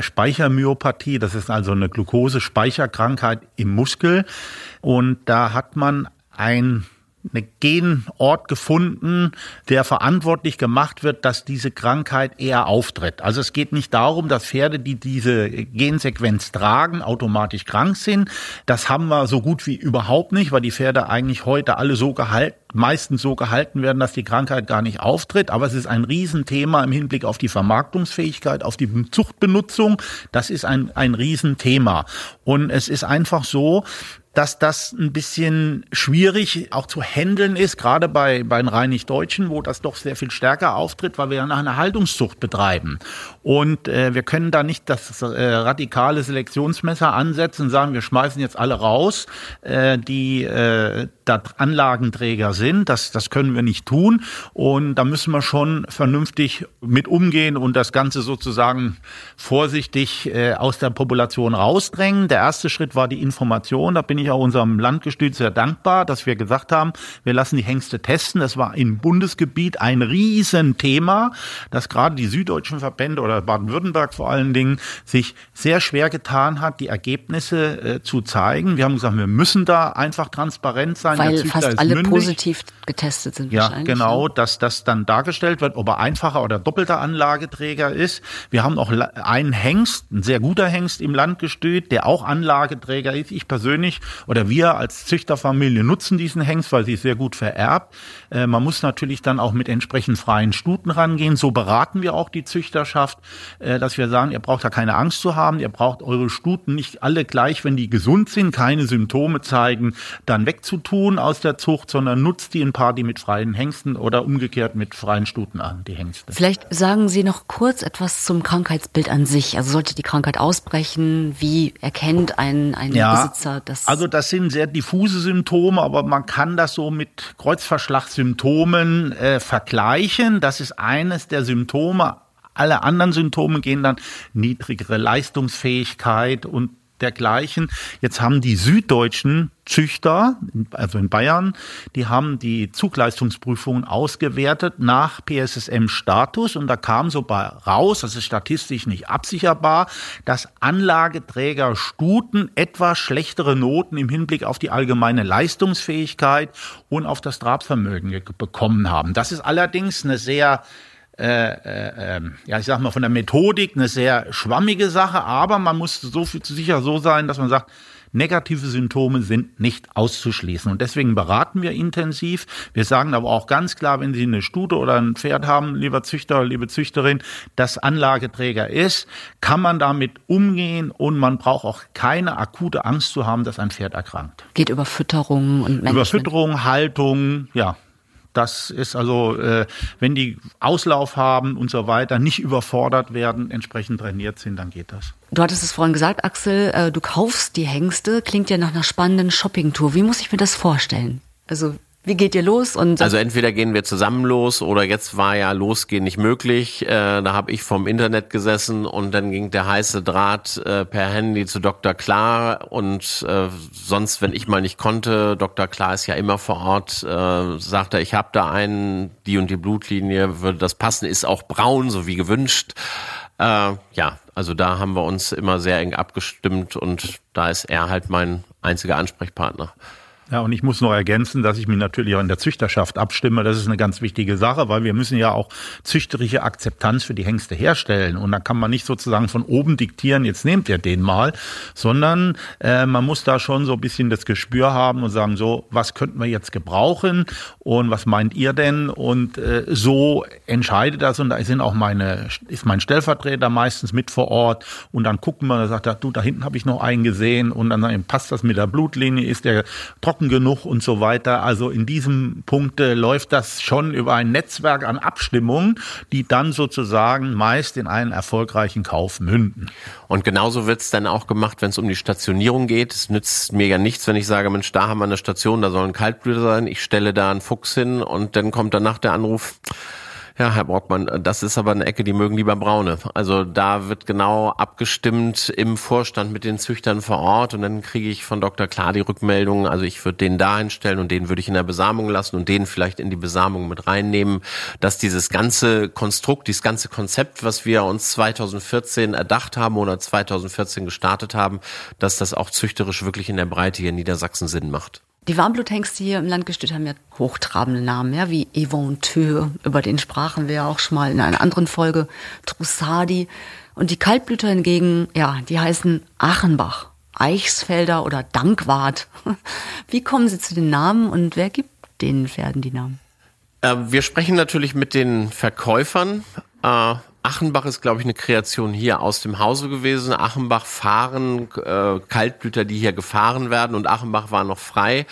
Das 1.19 1.35
ist 1.35 1.49
also 1.49 1.71
eine 1.71 1.87
Glukosespeicherkrankheit 1.87 3.39
im 3.55 3.69
Muskel. 3.69 4.25
Und 4.81 5.19
da 5.23 5.53
hat 5.53 5.77
man 5.77 6.09
ein 6.35 6.85
einen 7.33 7.47
Genort 7.59 8.47
gefunden, 8.47 9.31
der 9.69 9.83
verantwortlich 9.83 10.57
gemacht 10.57 11.03
wird, 11.03 11.25
dass 11.25 11.45
diese 11.45 11.71
Krankheit 11.71 12.39
eher 12.39 12.67
auftritt. 12.67 13.21
Also 13.21 13.41
es 13.41 13.53
geht 13.53 13.71
nicht 13.71 13.93
darum, 13.93 14.27
dass 14.27 14.45
Pferde, 14.45 14.79
die 14.79 14.95
diese 14.95 15.49
Gensequenz 15.49 16.51
tragen, 16.51 17.01
automatisch 17.01 17.65
krank 17.65 17.97
sind. 17.97 18.29
Das 18.65 18.89
haben 18.89 19.07
wir 19.07 19.27
so 19.27 19.41
gut 19.41 19.65
wie 19.67 19.75
überhaupt 19.75 20.31
nicht, 20.31 20.51
weil 20.51 20.61
die 20.61 20.71
Pferde 20.71 21.09
eigentlich 21.09 21.45
heute 21.45 21.77
alle 21.77 21.95
so 21.95 22.13
gehalten 22.13 22.55
meistens 22.73 23.21
so 23.21 23.35
gehalten 23.35 23.81
werden, 23.81 23.99
dass 23.99 24.13
die 24.13 24.23
Krankheit 24.23 24.67
gar 24.67 24.81
nicht 24.81 24.99
auftritt. 24.99 25.49
Aber 25.49 25.65
es 25.65 25.73
ist 25.73 25.87
ein 25.87 26.03
Riesenthema 26.03 26.83
im 26.83 26.91
Hinblick 26.91 27.25
auf 27.25 27.37
die 27.37 27.47
Vermarktungsfähigkeit, 27.47 28.63
auf 28.63 28.77
die 28.77 29.09
Zuchtbenutzung. 29.09 30.01
Das 30.31 30.49
ist 30.49 30.65
ein, 30.65 30.95
ein 30.95 31.15
Riesenthema. 31.15 32.05
Und 32.43 32.69
es 32.69 32.87
ist 32.87 33.03
einfach 33.03 33.43
so, 33.43 33.83
dass 34.37 34.59
das 34.59 34.91
ein 34.91 35.11
bisschen 35.13 35.83
schwierig 35.91 36.67
auch 36.71 36.85
zu 36.85 37.01
handeln 37.01 37.55
ist, 37.55 37.75
gerade 37.75 38.07
bei, 38.07 38.43
bei 38.43 38.61
den 38.61 38.67
Rheinig-Deutschen, 38.67 39.49
wo 39.49 39.63
das 39.63 39.81
doch 39.81 39.95
sehr 39.95 40.15
viel 40.15 40.29
stärker 40.29 40.75
auftritt, 40.75 41.17
weil 41.17 41.31
wir 41.31 41.37
ja 41.37 41.47
nach 41.47 41.57
einer 41.57 41.75
Haltungszucht 41.75 42.39
betreiben. 42.39 42.99
Und 43.41 43.87
äh, 43.87 44.13
wir 44.13 44.21
können 44.21 44.51
da 44.51 44.61
nicht 44.61 44.87
das 44.91 45.23
äh, 45.23 45.25
radikale 45.25 46.21
Selektionsmesser 46.21 47.15
ansetzen 47.15 47.63
und 47.63 47.69
sagen, 47.71 47.95
wir 47.95 48.03
schmeißen 48.03 48.39
jetzt 48.39 48.59
alle 48.59 48.75
raus, 48.75 49.25
äh, 49.61 49.97
die 49.97 50.43
äh, 50.43 51.07
da 51.29 51.41
Anlagenträger 51.57 52.53
sind. 52.53 52.89
Das, 52.89 53.11
das 53.11 53.29
können 53.29 53.55
wir 53.55 53.61
nicht 53.61 53.85
tun. 53.85 54.23
Und 54.53 54.95
da 54.95 55.03
müssen 55.03 55.31
wir 55.31 55.41
schon 55.41 55.85
vernünftig 55.89 56.65
mit 56.81 57.07
umgehen 57.07 57.57
und 57.57 57.75
das 57.75 57.91
Ganze 57.91 58.21
sozusagen 58.21 58.97
vorsichtig 59.35 60.33
äh, 60.33 60.53
aus 60.53 60.79
der 60.79 60.89
Population 60.89 61.53
rausdrängen. 61.53 62.27
Der 62.27 62.39
erste 62.39 62.69
Schritt 62.69 62.95
war 62.95 63.07
die 63.07 63.21
Information. 63.21 63.95
Da 63.95 64.01
bin 64.01 64.17
ich 64.17 64.31
auch 64.31 64.39
unserem 64.39 64.79
Landgestüt 64.79 65.35
sehr 65.35 65.51
dankbar, 65.51 66.05
dass 66.05 66.25
wir 66.25 66.35
gesagt 66.35 66.71
haben, 66.71 66.93
wir 67.23 67.33
lassen 67.33 67.57
die 67.57 67.63
Hengste 67.63 67.99
testen. 67.99 68.41
Das 68.41 68.57
war 68.57 68.75
im 68.75 68.97
Bundesgebiet 68.99 69.81
ein 69.81 70.01
Riesenthema, 70.01 71.31
dass 71.71 71.89
gerade 71.89 72.15
die 72.15 72.27
süddeutschen 72.27 72.79
Verbände 72.79 73.21
oder 73.21 73.41
Baden-Württemberg 73.41 74.13
vor 74.13 74.29
allen 74.29 74.53
Dingen 74.53 74.79
sich 75.05 75.35
sehr 75.53 75.81
schwer 75.81 76.09
getan 76.09 76.61
hat, 76.61 76.79
die 76.79 76.87
Ergebnisse 76.87 77.81
äh, 77.81 78.01
zu 78.01 78.21
zeigen. 78.21 78.77
Wir 78.77 78.85
haben 78.85 78.95
gesagt, 78.95 79.17
wir 79.17 79.27
müssen 79.27 79.65
da 79.65 79.89
einfach 79.89 80.29
transparent 80.29 80.97
sein 80.97 81.16
weil 81.17 81.45
fast 81.45 81.79
alle 81.79 81.95
mündig. 81.95 82.11
positiv 82.11 82.61
getestet 82.85 83.35
sind. 83.35 83.51
Ja, 83.51 83.81
genau, 83.83 84.27
dass 84.27 84.59
das 84.59 84.83
dann 84.83 85.05
dargestellt 85.05 85.61
wird, 85.61 85.75
ob 85.75 85.87
er 85.89 85.99
einfacher 85.99 86.43
oder 86.43 86.59
doppelter 86.59 86.99
Anlageträger 86.99 87.91
ist. 87.91 88.21
Wir 88.49 88.63
haben 88.63 88.79
auch 88.79 88.91
einen 88.91 89.53
Hengst, 89.53 90.11
ein 90.11 90.23
sehr 90.23 90.39
guter 90.39 90.67
Hengst 90.67 91.01
im 91.01 91.13
Landgestüt, 91.13 91.91
der 91.91 92.05
auch 92.05 92.23
Anlageträger 92.23 93.13
ist. 93.13 93.31
Ich 93.31 93.47
persönlich 93.47 93.99
oder 94.25 94.49
wir 94.49 94.75
als 94.75 95.05
Züchterfamilie 95.05 95.83
nutzen 95.83 96.17
diesen 96.17 96.41
Hengst, 96.41 96.71
weil 96.71 96.85
sie 96.85 96.95
sehr 96.95 97.15
gut 97.15 97.35
vererbt. 97.35 97.95
Äh, 98.29 98.47
man 98.47 98.63
muss 98.63 98.81
natürlich 98.81 99.21
dann 99.21 99.39
auch 99.39 99.53
mit 99.53 99.69
entsprechend 99.69 100.17
freien 100.17 100.53
Stuten 100.53 100.91
rangehen. 100.91 101.35
So 101.35 101.51
beraten 101.51 102.01
wir 102.01 102.13
auch 102.13 102.29
die 102.29 102.43
Züchterschaft, 102.43 103.17
äh, 103.59 103.79
dass 103.79 103.97
wir 103.97 104.09
sagen, 104.09 104.31
ihr 104.31 104.39
braucht 104.39 104.63
da 104.63 104.69
keine 104.69 104.95
Angst 104.95 105.21
zu 105.21 105.35
haben. 105.35 105.59
Ihr 105.59 105.69
braucht 105.69 106.01
eure 106.01 106.29
Stuten 106.29 106.75
nicht 106.75 107.03
alle 107.03 107.25
gleich, 107.25 107.63
wenn 107.63 107.77
die 107.77 107.89
gesund 107.89 108.29
sind, 108.29 108.51
keine 108.51 108.87
Symptome 108.87 109.41
zeigen, 109.41 109.95
dann 110.25 110.45
wegzutun 110.45 111.06
tun 111.07 111.19
aus 111.19 111.39
der 111.39 111.57
Zucht, 111.57 111.89
sondern 111.89 112.21
nutzt 112.21 112.53
die 112.53 112.61
ein 112.61 112.73
paar, 112.73 112.93
die 112.93 113.03
mit 113.03 113.19
freien 113.19 113.53
Hengsten 113.53 113.95
oder 113.95 114.25
umgekehrt 114.25 114.75
mit 114.75 114.93
freien 114.93 115.25
Stuten 115.25 115.61
an, 115.61 115.83
die 115.85 115.93
Hengste. 115.93 116.33
Vielleicht 116.33 116.73
sagen 116.73 117.07
Sie 117.07 117.23
noch 117.23 117.47
kurz 117.47 117.81
etwas 117.81 118.25
zum 118.25 118.43
Krankheitsbild 118.43 119.09
an 119.09 119.25
sich. 119.25 119.57
Also 119.57 119.71
sollte 119.71 119.95
die 119.95 120.01
Krankheit 120.01 120.37
ausbrechen, 120.37 121.35
wie 121.39 121.73
erkennt 121.81 122.39
ein, 122.39 122.75
ein 122.75 122.93
ja, 122.93 123.15
Besitzer 123.15 123.61
das? 123.63 123.87
Also 123.87 124.07
das 124.07 124.29
sind 124.29 124.51
sehr 124.51 124.67
diffuse 124.67 125.19
Symptome, 125.21 125.81
aber 125.81 126.03
man 126.03 126.25
kann 126.25 126.57
das 126.57 126.73
so 126.73 126.91
mit 126.91 127.35
Kreuzverschlagssymptomen 127.37 129.13
äh, 129.13 129.39
vergleichen. 129.39 130.41
Das 130.41 130.59
ist 130.59 130.73
eines 130.73 131.27
der 131.27 131.45
Symptome. 131.45 132.17
Alle 132.53 132.83
anderen 132.83 133.13
Symptome 133.13 133.61
gehen 133.61 133.83
dann 133.83 133.97
niedrigere 134.33 134.97
Leistungsfähigkeit 134.97 136.45
und 136.45 136.71
dergleichen. 137.01 137.69
Jetzt 138.01 138.21
haben 138.21 138.41
die 138.41 138.55
süddeutschen 138.55 139.51
Züchter, 139.65 140.37
also 140.71 140.97
in 140.97 141.09
Bayern, 141.09 141.53
die 141.95 142.07
haben 142.07 142.39
die 142.39 142.71
Zugleistungsprüfungen 142.71 143.83
ausgewertet 143.83 144.75
nach 144.77 145.19
PSSM-Status 145.25 146.55
und 146.55 146.67
da 146.67 146.77
kam 146.77 147.09
so 147.09 147.21
bei 147.21 147.43
raus, 147.43 148.01
das 148.01 148.15
ist 148.15 148.23
statistisch 148.23 148.87
nicht 148.87 149.09
absicherbar, 149.09 149.87
dass 150.23 150.47
Anlageträger 150.61 151.75
Stuten 151.75 152.49
etwas 152.55 152.97
schlechtere 152.97 153.55
Noten 153.55 153.97
im 153.97 154.09
Hinblick 154.09 154.43
auf 154.43 154.57
die 154.57 154.69
allgemeine 154.69 155.23
Leistungsfähigkeit 155.23 156.49
und 156.89 157.05
auf 157.05 157.19
das 157.19 157.39
Trabvermögen 157.39 158.23
bekommen 158.37 158.89
haben. 158.89 159.13
Das 159.13 159.31
ist 159.31 159.41
allerdings 159.41 160.05
eine 160.05 160.17
sehr 160.17 160.63
äh, 161.19 161.51
äh, 161.51 162.17
ähm, 162.17 162.35
ja, 162.45 162.59
ich 162.59 162.65
sag 162.65 162.79
mal, 162.79 162.91
von 162.91 163.01
der 163.01 163.09
Methodik 163.09 163.75
eine 163.75 163.87
sehr 163.87 164.31
schwammige 164.31 164.89
Sache, 164.89 165.23
aber 165.23 165.57
man 165.57 165.77
muss 165.77 165.99
so 165.99 166.25
viel 166.25 166.45
sicher 166.45 166.81
so 166.81 166.99
sein, 166.99 167.27
dass 167.27 167.37
man 167.39 167.49
sagt, 167.49 167.71
negative 168.11 168.65
Symptome 168.67 169.21
sind 169.21 169.59
nicht 169.59 169.95
auszuschließen. 169.95 170.71
Und 170.71 170.81
deswegen 170.81 171.15
beraten 171.15 171.61
wir 171.61 171.71
intensiv. 171.71 172.45
Wir 172.73 172.85
sagen 172.85 173.13
aber 173.13 173.29
auch 173.29 173.47
ganz 173.47 173.75
klar, 173.75 173.99
wenn 173.99 174.13
Sie 174.13 174.23
eine 174.23 174.41
Stute 174.41 174.77
oder 174.77 174.99
ein 174.99 175.15
Pferd 175.15 175.45
haben, 175.45 175.75
lieber 175.75 176.03
Züchter, 176.03 176.43
liebe 176.43 176.67
Züchterin, 176.67 177.21
das 177.55 177.77
Anlageträger 177.77 178.69
ist, 178.69 179.07
kann 179.41 179.61
man 179.61 179.79
damit 179.79 180.11
umgehen 180.27 180.91
und 180.91 181.17
man 181.17 181.37
braucht 181.37 181.65
auch 181.65 181.81
keine 181.93 182.37
akute 182.37 182.85
Angst 182.85 183.13
zu 183.13 183.25
haben, 183.25 183.43
dass 183.43 183.59
ein 183.59 183.71
Pferd 183.71 183.93
erkrankt. 183.93 184.45
Geht 184.53 184.69
über 184.69 184.85
Fütterung 184.85 185.61
und 185.61 185.83
Management. 185.83 185.91
Über 185.91 186.05
Fütterung, 186.05 186.63
Haltung, 186.63 187.47
ja, 187.53 187.75
das 188.37 188.69
ist 188.69 188.95
also, 188.95 189.37
äh, 189.37 189.65
wenn 189.99 190.15
die 190.15 190.37
Auslauf 190.59 191.15
haben 191.17 191.57
und 191.57 191.71
so 191.71 191.87
weiter, 191.87 192.19
nicht 192.19 192.39
überfordert 192.39 193.13
werden, 193.13 193.51
entsprechend 193.51 193.99
trainiert 193.99 194.39
sind, 194.39 194.55
dann 194.57 194.69
geht 194.69 194.91
das. 194.91 195.13
Du 195.31 195.41
hattest 195.41 195.63
es 195.63 195.71
vorhin 195.71 195.93
gesagt, 195.93 196.23
Axel, 196.23 196.71
äh, 196.73 196.91
du 196.91 197.01
kaufst 197.01 197.57
die 197.57 197.65
Hengste, 197.65 198.21
klingt 198.21 198.49
ja 198.49 198.57
nach 198.57 198.73
einer 198.73 198.83
spannenden 198.83 199.31
Shoppingtour. 199.31 199.93
Wie 199.93 200.03
muss 200.03 200.21
ich 200.21 200.31
mir 200.31 200.37
das 200.37 200.55
vorstellen? 200.55 201.21
Also 201.47 201.75
wie 202.07 202.15
geht 202.15 202.35
ihr 202.35 202.41
los? 202.41 202.77
Und 202.77 203.01
also 203.01 203.17
entweder 203.17 203.51
gehen 203.51 203.73
wir 203.73 203.83
zusammen 203.83 204.23
los 204.23 204.61
oder 204.61 204.83
jetzt 204.83 205.17
war 205.17 205.35
ja 205.35 205.51
losgehen 205.51 206.05
nicht 206.05 206.17
möglich. 206.17 206.83
Äh, 206.85 207.21
da 207.21 207.33
habe 207.33 207.51
ich 207.51 207.63
vom 207.63 207.85
Internet 207.85 208.29
gesessen 208.29 208.85
und 208.85 209.11
dann 209.11 209.29
ging 209.29 209.51
der 209.51 209.67
heiße 209.67 210.03
Draht 210.03 210.55
äh, 210.65 210.85
per 210.85 211.09
Handy 211.09 211.45
zu 211.45 211.59
Dr. 211.59 211.93
Klar 211.93 212.71
und 212.71 213.25
äh, 213.27 213.49
sonst, 213.73 214.21
wenn 214.21 214.31
ich 214.31 214.47
mal 214.47 214.61
nicht 214.61 214.77
konnte, 214.77 215.35
Dr. 215.35 215.67
Klar 215.67 215.93
ist 215.93 216.07
ja 216.07 216.15
immer 216.15 216.37
vor 216.37 216.61
Ort, 216.61 217.03
äh, 217.03 217.59
sagt 217.59 217.93
er, 217.93 217.99
ich 217.99 218.13
habe 218.13 218.29
da 218.31 218.49
einen, 218.49 219.11
die 219.25 219.37
und 219.37 219.49
die 219.49 219.57
Blutlinie, 219.57 220.39
würde 220.39 220.59
das 220.59 220.75
passen, 220.75 221.07
ist 221.07 221.25
auch 221.25 221.43
braun, 221.43 221.89
so 221.89 222.07
wie 222.07 222.15
gewünscht. 222.15 222.71
Äh, 223.37 223.73
ja, 223.91 224.19
also 224.33 224.53
da 224.53 224.79
haben 224.79 224.93
wir 224.93 225.03
uns 225.03 225.33
immer 225.33 225.59
sehr 225.59 225.79
eng 225.79 225.93
abgestimmt 225.93 226.77
und 226.77 227.19
da 227.33 227.49
ist 227.49 227.65
er 227.65 227.89
halt 227.89 228.09
mein 228.09 228.45
einziger 228.61 228.95
Ansprechpartner. 228.95 229.73
Ja, 230.29 230.41
und 230.41 230.51
ich 230.51 230.61
muss 230.61 230.81
noch 230.81 230.91
ergänzen, 230.91 231.41
dass 231.41 231.57
ich 231.57 231.69
mich 231.69 231.77
natürlich 231.77 232.13
auch 232.15 232.19
in 232.19 232.27
der 232.27 232.37
Züchterschaft 232.37 232.97
abstimme. 232.97 233.45
Das 233.45 233.55
ist 233.55 233.67
eine 233.67 233.77
ganz 233.77 234.01
wichtige 234.01 234.35
Sache, 234.35 234.67
weil 234.67 234.83
wir 234.83 234.93
müssen 234.93 235.17
ja 235.17 235.31
auch 235.31 235.47
züchterische 235.83 236.43
Akzeptanz 236.43 237.05
für 237.05 237.13
die 237.13 237.23
Hengste 237.23 237.55
herstellen. 237.55 238.17
Und 238.17 238.33
da 238.33 238.39
kann 238.41 238.57
man 238.57 238.69
nicht 238.69 238.85
sozusagen 238.85 239.29
von 239.29 239.43
oben 239.43 239.77
diktieren, 239.77 240.25
jetzt 240.25 240.43
nehmt 240.43 240.67
ihr 240.67 240.79
den 240.79 241.01
mal, 241.01 241.31
sondern 241.75 242.37
äh, 242.59 242.85
man 242.85 243.05
muss 243.05 243.23
da 243.23 243.39
schon 243.39 243.65
so 243.65 243.73
ein 243.73 243.79
bisschen 243.79 244.09
das 244.09 244.25
Gespür 244.25 244.73
haben 244.73 245.03
und 245.03 245.11
sagen, 245.11 245.37
so, 245.37 245.65
was 245.69 245.93
könnten 245.93 246.19
wir 246.19 246.27
jetzt 246.27 246.51
gebrauchen 246.51 247.25
und 247.59 247.89
was 247.89 248.05
meint 248.05 248.33
ihr 248.33 248.51
denn? 248.51 248.89
Und 248.89 249.37
äh, 249.37 249.63
so 249.67 250.25
entscheidet 250.45 251.01
das 251.01 251.21
und 251.21 251.29
da 251.29 251.41
sind 251.41 251.61
auch 251.61 251.73
meine, 251.73 252.27
ist 252.49 252.65
mein 252.65 252.81
Stellvertreter 252.81 253.49
meistens 253.49 253.93
mit 253.93 254.11
vor 254.11 254.27
Ort 254.27 254.65
und 254.91 255.05
dann 255.05 255.21
gucken 255.21 255.47
wir, 255.47 255.57
da 255.57 255.67
sagt 255.67 255.85
er, 255.85 255.95
du, 255.95 256.11
da 256.11 256.21
hinten 256.21 256.43
habe 256.43 256.57
ich 256.57 256.65
noch 256.65 256.81
einen 256.81 257.05
gesehen 257.05 257.53
und 257.53 257.69
dann 257.69 258.03
passt 258.03 258.33
das 258.33 258.43
mit 258.43 258.57
der 258.57 258.67
Blutlinie, 258.67 259.25
ist 259.25 259.45
der 259.45 259.63
trocken 260.01 260.16
trocken 260.17 260.29
genug 260.29 260.65
und 260.65 260.81
so 260.81 260.99
weiter. 260.99 261.43
Also 261.43 261.69
in 261.69 261.85
diesem 261.85 262.43
Punkt 262.45 262.79
läuft 262.79 263.31
das 263.33 263.61
schon 263.61 263.93
über 263.93 264.15
ein 264.15 264.31
Netzwerk 264.31 264.83
an 264.83 264.97
Abstimmungen, 264.97 265.79
die 266.11 266.27
dann 266.27 266.53
sozusagen 266.53 267.33
meist 267.33 267.77
in 267.77 267.87
einen 267.87 268.11
erfolgreichen 268.11 268.83
Kauf 268.83 269.19
münden. 269.19 269.69
Und 270.07 270.23
genauso 270.23 270.65
wird 270.65 270.81
es 270.81 270.89
dann 270.89 271.05
auch 271.05 271.27
gemacht, 271.27 271.61
wenn 271.61 271.69
es 271.69 271.77
um 271.77 271.87
die 271.87 271.95
Stationierung 271.95 272.67
geht. 272.67 272.93
Es 272.93 273.09
nützt 273.09 273.53
mir 273.53 273.67
ja 273.67 273.77
nichts, 273.77 274.07
wenn 274.07 274.15
ich 274.15 274.25
sage, 274.25 274.49
Mensch, 274.49 274.71
da 274.71 274.87
haben 274.87 274.99
wir 274.99 275.05
eine 275.05 275.17
Station, 275.17 275.61
da 275.61 275.69
soll 275.69 275.87
ein 275.87 275.93
Kaltblüter 275.93 276.41
sein. 276.41 276.67
Ich 276.67 276.81
stelle 276.81 277.13
da 277.13 277.29
einen 277.29 277.41
Fuchs 277.41 277.75
hin 277.75 278.01
und 278.01 278.35
dann 278.35 278.51
kommt 278.51 278.73
danach 278.73 278.97
der 278.97 279.13
Anruf, 279.13 279.59
ja, 280.37 280.53
Herr 280.53 280.65
Brockmann, 280.65 281.09
das 281.23 281.41
ist 281.41 281.57
aber 281.57 281.71
eine 281.71 281.85
Ecke, 281.85 282.03
die 282.03 282.13
mögen 282.13 282.37
lieber 282.37 282.55
braune. 282.55 282.99
Also 283.15 283.43
da 283.43 283.89
wird 283.89 284.05
genau 284.05 284.49
abgestimmt 284.49 285.49
im 285.49 285.77
Vorstand 285.77 286.31
mit 286.31 286.43
den 286.43 286.59
Züchtern 286.59 287.01
vor 287.01 287.17
Ort 287.17 287.55
und 287.55 287.63
dann 287.63 287.81
kriege 287.81 288.07
ich 288.09 288.23
von 288.23 288.39
Dr. 288.39 288.67
Klar 288.67 288.93
die 288.93 288.99
Rückmeldung, 288.99 289.67
also 289.67 289.83
ich 289.83 290.03
würde 290.05 290.19
den 290.19 290.37
da 290.37 290.59
hinstellen 290.59 290.99
und 290.99 291.09
den 291.09 291.27
würde 291.27 291.39
ich 291.39 291.47
in 291.47 291.55
der 291.55 291.63
Besamung 291.63 292.07
lassen 292.07 292.35
und 292.35 292.47
den 292.47 292.67
vielleicht 292.67 292.99
in 292.99 293.09
die 293.09 293.15
Besamung 293.15 293.67
mit 293.67 293.87
reinnehmen, 293.87 294.41
dass 294.79 294.99
dieses 294.99 295.29
ganze 295.29 295.89
Konstrukt, 295.89 296.47
dieses 296.47 296.61
ganze 296.61 296.87
Konzept, 296.87 297.43
was 297.43 297.65
wir 297.65 297.83
uns 297.83 298.09
2014 298.09 299.15
erdacht 299.15 299.57
haben 299.57 299.75
oder 299.75 299.97
2014 299.97 300.85
gestartet 300.85 301.33
haben, 301.33 301.61
dass 301.97 302.17
das 302.17 302.35
auch 302.35 302.51
züchterisch 302.51 303.03
wirklich 303.03 303.29
in 303.29 303.37
der 303.37 303.47
Breite 303.47 303.81
hier 303.81 303.89
in 303.89 303.95
Niedersachsen 303.95 304.47
Sinn 304.47 304.69
macht. 304.69 305.01
Die 305.27 305.35
Warmbluthengste 305.35 306.05
hier 306.05 306.19
im 306.19 306.27
Landgestüt 306.27 306.71
haben 306.71 306.87
ja 306.87 306.93
hochtrabende 307.19 307.81
Namen, 307.81 308.13
ja, 308.13 308.29
wie 308.29 308.47
Eventeur, 308.53 309.51
über 309.65 309.81
den 309.81 309.99
sprachen 309.99 310.47
wir 310.47 310.55
ja 310.55 310.67
auch 310.67 310.79
schon 310.79 310.95
mal 310.95 311.11
in 311.11 311.19
einer 311.19 311.41
anderen 311.41 311.67
Folge, 311.67 312.07
Trussadi. 312.45 313.27
Und 313.75 313.91
die 313.91 313.97
Kaltblüter 313.97 314.47
hingegen, 314.47 315.09
ja, 315.13 315.39
die 315.49 315.59
heißen 315.59 316.01
Achenbach, 316.17 316.91
Eichsfelder 317.13 318.05
oder 318.05 318.23
Dankwart. 318.23 319.07
Wie 319.89 320.01
kommen 320.01 320.29
Sie 320.29 320.39
zu 320.39 320.55
den 320.55 320.69
Namen 320.69 321.09
und 321.09 321.35
wer 321.35 321.49
gibt 321.49 321.69
den 322.01 322.29
Pferden 322.29 322.61
die 322.61 322.71
Namen? 322.71 322.99
Äh, 323.61 323.75
wir 323.89 324.03
sprechen 324.03 324.35
natürlich 324.35 324.75
mit 324.75 324.93
den 324.93 325.29
Verkäufern. 325.29 326.23
Äh, 326.63 326.95
Achenbach 327.27 327.65
ist, 327.65 327.81
glaube 327.81 327.99
ich, 327.99 328.05
eine 328.05 328.13
Kreation 328.13 328.73
hier 328.73 329.01
aus 329.01 329.21
dem 329.21 329.37
Hause 329.37 329.67
gewesen. 329.67 330.13
Achenbach 330.13 330.65
fahren 330.65 331.49
äh, 331.57 331.99
Kaltblüter, 332.07 332.63
die 332.63 332.77
hier 332.77 332.93
gefahren 332.93 333.49
werden 333.49 333.75
und 333.75 333.85
Achenbach 333.85 334.31
war 334.31 334.45
noch 334.45 334.57
frei. 334.57 335.05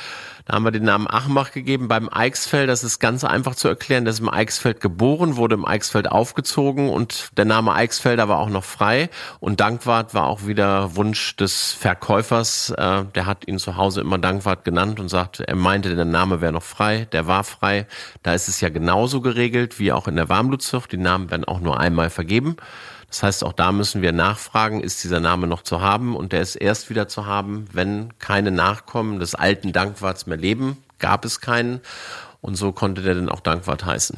Da 0.45 0.53
haben 0.53 0.63
wir 0.63 0.71
den 0.71 0.83
Namen 0.83 1.07
Achenbach 1.09 1.51
gegeben. 1.51 1.87
Beim 1.87 2.07
Eichsfeld, 2.07 2.69
das 2.69 2.83
ist 2.83 2.99
ganz 2.99 3.23
einfach 3.23 3.55
zu 3.55 3.67
erklären, 3.67 4.05
der 4.05 4.13
ist 4.13 4.19
im 4.19 4.29
Eichsfeld 4.29 4.79
geboren, 4.79 5.37
wurde 5.37 5.55
im 5.55 5.65
Eichsfeld 5.65 6.11
aufgezogen 6.11 6.89
und 6.89 7.31
der 7.35 7.45
Name 7.45 7.73
Eichsfelder 7.73 8.29
war 8.29 8.39
auch 8.39 8.49
noch 8.49 8.63
frei. 8.63 9.09
Und 9.39 9.59
Dankwart 9.59 10.13
war 10.13 10.27
auch 10.27 10.45
wieder 10.45 10.95
Wunsch 10.95 11.35
des 11.35 11.73
Verkäufers. 11.73 12.69
Äh, 12.69 13.05
der 13.15 13.25
hat 13.25 13.47
ihn 13.47 13.57
zu 13.57 13.75
Hause 13.75 14.01
immer 14.01 14.19
Dankwart 14.19 14.63
genannt 14.63 14.99
und 14.99 15.09
sagte, 15.09 15.47
er 15.47 15.55
meinte, 15.55 15.95
der 15.95 16.05
Name 16.05 16.41
wäre 16.41 16.53
noch 16.53 16.63
frei, 16.63 17.07
der 17.11 17.25
war 17.25 17.43
frei. 17.43 17.87
Da 18.21 18.35
ist 18.35 18.47
es 18.47 18.61
ja 18.61 18.69
genauso 18.69 19.21
geregelt 19.21 19.79
wie 19.79 19.91
auch 19.91 20.07
in 20.07 20.15
der 20.15 20.29
Warmblutzucht. 20.29 20.91
Die 20.91 20.97
Namen 20.97 21.31
werden 21.31 21.45
auch 21.45 21.59
nur 21.59 21.79
einmal 21.79 22.11
vergeben. 22.11 22.55
Das 23.09 23.23
heißt, 23.23 23.43
auch 23.43 23.53
da 23.53 23.71
müssen 23.71 24.01
wir 24.01 24.11
nachfragen, 24.11 24.81
ist 24.81 25.03
dieser 25.03 25.19
Name 25.19 25.47
noch 25.47 25.61
zu 25.61 25.81
haben? 25.81 26.15
Und 26.15 26.33
der 26.33 26.41
ist 26.41 26.55
erst 26.55 26.89
wieder 26.89 27.07
zu 27.07 27.25
haben, 27.25 27.67
wenn 27.71 28.17
keine 28.19 28.51
Nachkommen 28.51 29.19
des 29.19 29.35
alten 29.35 29.73
Dankwarts 29.73 30.25
mehr 30.25 30.37
leben. 30.37 30.77
Gab 30.99 31.25
es 31.25 31.39
keinen. 31.39 31.81
Und 32.41 32.55
so 32.55 32.71
konnte 32.71 33.01
der 33.01 33.15
dann 33.15 33.29
auch 33.29 33.39
Dankwart 33.39 33.85
heißen. 33.85 34.17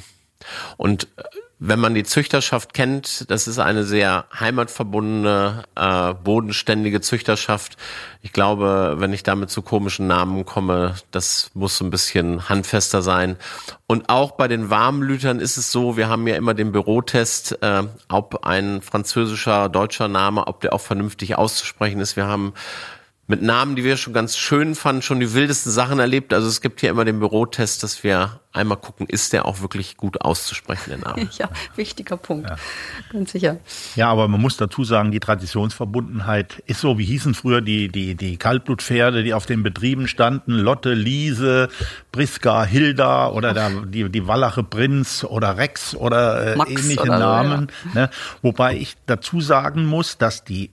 Und 0.78 1.08
äh, 1.18 1.24
wenn 1.60 1.80
man 1.80 1.96
die 1.96 2.04
Züchterschaft 2.04 2.76
kennt, 2.76 3.30
das 3.32 3.48
ist 3.48 3.58
eine 3.58 3.84
sehr 3.84 4.26
heimatverbundene, 4.40 5.64
äh, 5.76 6.14
bodenständige 6.14 7.02
Züchterschaft. 7.02 7.78
Ich 8.22 8.32
glaube, 8.32 8.96
wenn 9.00 9.12
ich 9.12 9.24
damit 9.24 9.50
zu 9.50 9.64
komischen 9.64 10.06
Namen 10.06 10.46
komme, 10.46 10.96
das 11.10 11.50
muss 11.56 11.78
so 11.78 11.86
ein 11.86 11.90
bisschen 11.90 12.48
handfester 12.48 13.02
sein. 13.02 13.38
Und 13.88 14.10
auch 14.10 14.32
bei 14.32 14.48
den 14.48 14.70
Warmblütern 14.70 15.40
ist 15.40 15.58
es 15.58 15.72
so, 15.72 15.98
wir 15.98 16.10
haben 16.10 16.28
ja 16.28 16.36
immer 16.36 16.54
den 16.54 16.72
Bürotest, 16.72 17.58
äh, 17.64 17.84
ob 18.08 18.46
ein 18.46 18.84
französischer, 18.84 19.68
deutscher 19.68 20.08
Name, 20.08 20.46
ob 20.46 20.62
der 20.62 20.74
auch 20.74 20.82
vernünftig 20.82 21.38
auszusprechen 21.38 22.02
ist. 22.02 22.16
Wir 22.16 22.28
haben 22.28 22.54
mit 23.28 23.42
Namen, 23.42 23.76
die 23.76 23.84
wir 23.84 23.98
schon 23.98 24.14
ganz 24.14 24.38
schön 24.38 24.74
fanden, 24.74 25.02
schon 25.02 25.20
die 25.20 25.34
wildesten 25.34 25.72
Sachen 25.72 26.00
erlebt. 26.00 26.34
Also 26.34 26.48
es 26.48 26.62
gibt 26.62 26.80
hier 26.80 26.90
immer 26.90 27.04
den 27.04 27.20
Bürotest, 27.20 27.84
dass 27.84 28.02
wir 28.02 28.40
einmal 28.54 28.78
gucken, 28.78 29.06
ist 29.06 29.34
der 29.34 29.46
auch 29.46 29.62
wirklich 29.62 29.98
gut 29.98 30.22
auszusprechen, 30.22 30.90
der 30.90 31.00
Name. 31.00 31.30
Ja, 31.38 31.50
wichtiger 31.76 32.18
Punkt. 32.18 32.50
Ja. 32.50 32.56
Ganz 33.12 33.34
sicher. 33.34 33.58
Ja, 33.96 34.10
aber 34.10 34.28
man 34.28 34.42
muss 34.42 34.58
dazu 34.58 34.84
sagen, 34.86 35.12
die 35.12 35.20
Traditionsverbundenheit 35.20 36.64
ist 36.66 36.80
so, 36.80 36.98
wie 36.98 37.06
hießen 37.06 37.34
früher 37.34 37.62
die, 37.62 37.90
die, 37.90 38.16
die 38.16 38.38
Kaltblutpferde, 38.38 39.24
die 39.24 39.34
auf 39.34 39.46
den 39.46 39.62
Betrieben 39.62 40.08
standen, 40.08 40.54
Lotte, 40.54 40.94
Liese, 40.94 41.68
Briska, 42.12 42.64
Hilda 42.64 43.30
oder 43.30 43.54
der, 43.54 43.70
die, 43.86 44.10
die 44.10 44.26
Wallache 44.26 44.64
Prinz 44.64 45.26
oder 45.26 45.58
Rex 45.58 45.96
oder 45.96 46.56
äh, 46.56 46.72
ähnliche 46.72 47.02
oder 47.02 47.20
Namen. 47.20 47.68
So, 47.84 47.90
ja. 47.90 48.06
ne? 48.06 48.10
Wobei 48.42 48.78
ich 48.78 48.96
dazu 49.06 49.42
sagen 49.42 49.86
muss, 49.86 50.18
dass 50.18 50.44
die 50.44 50.72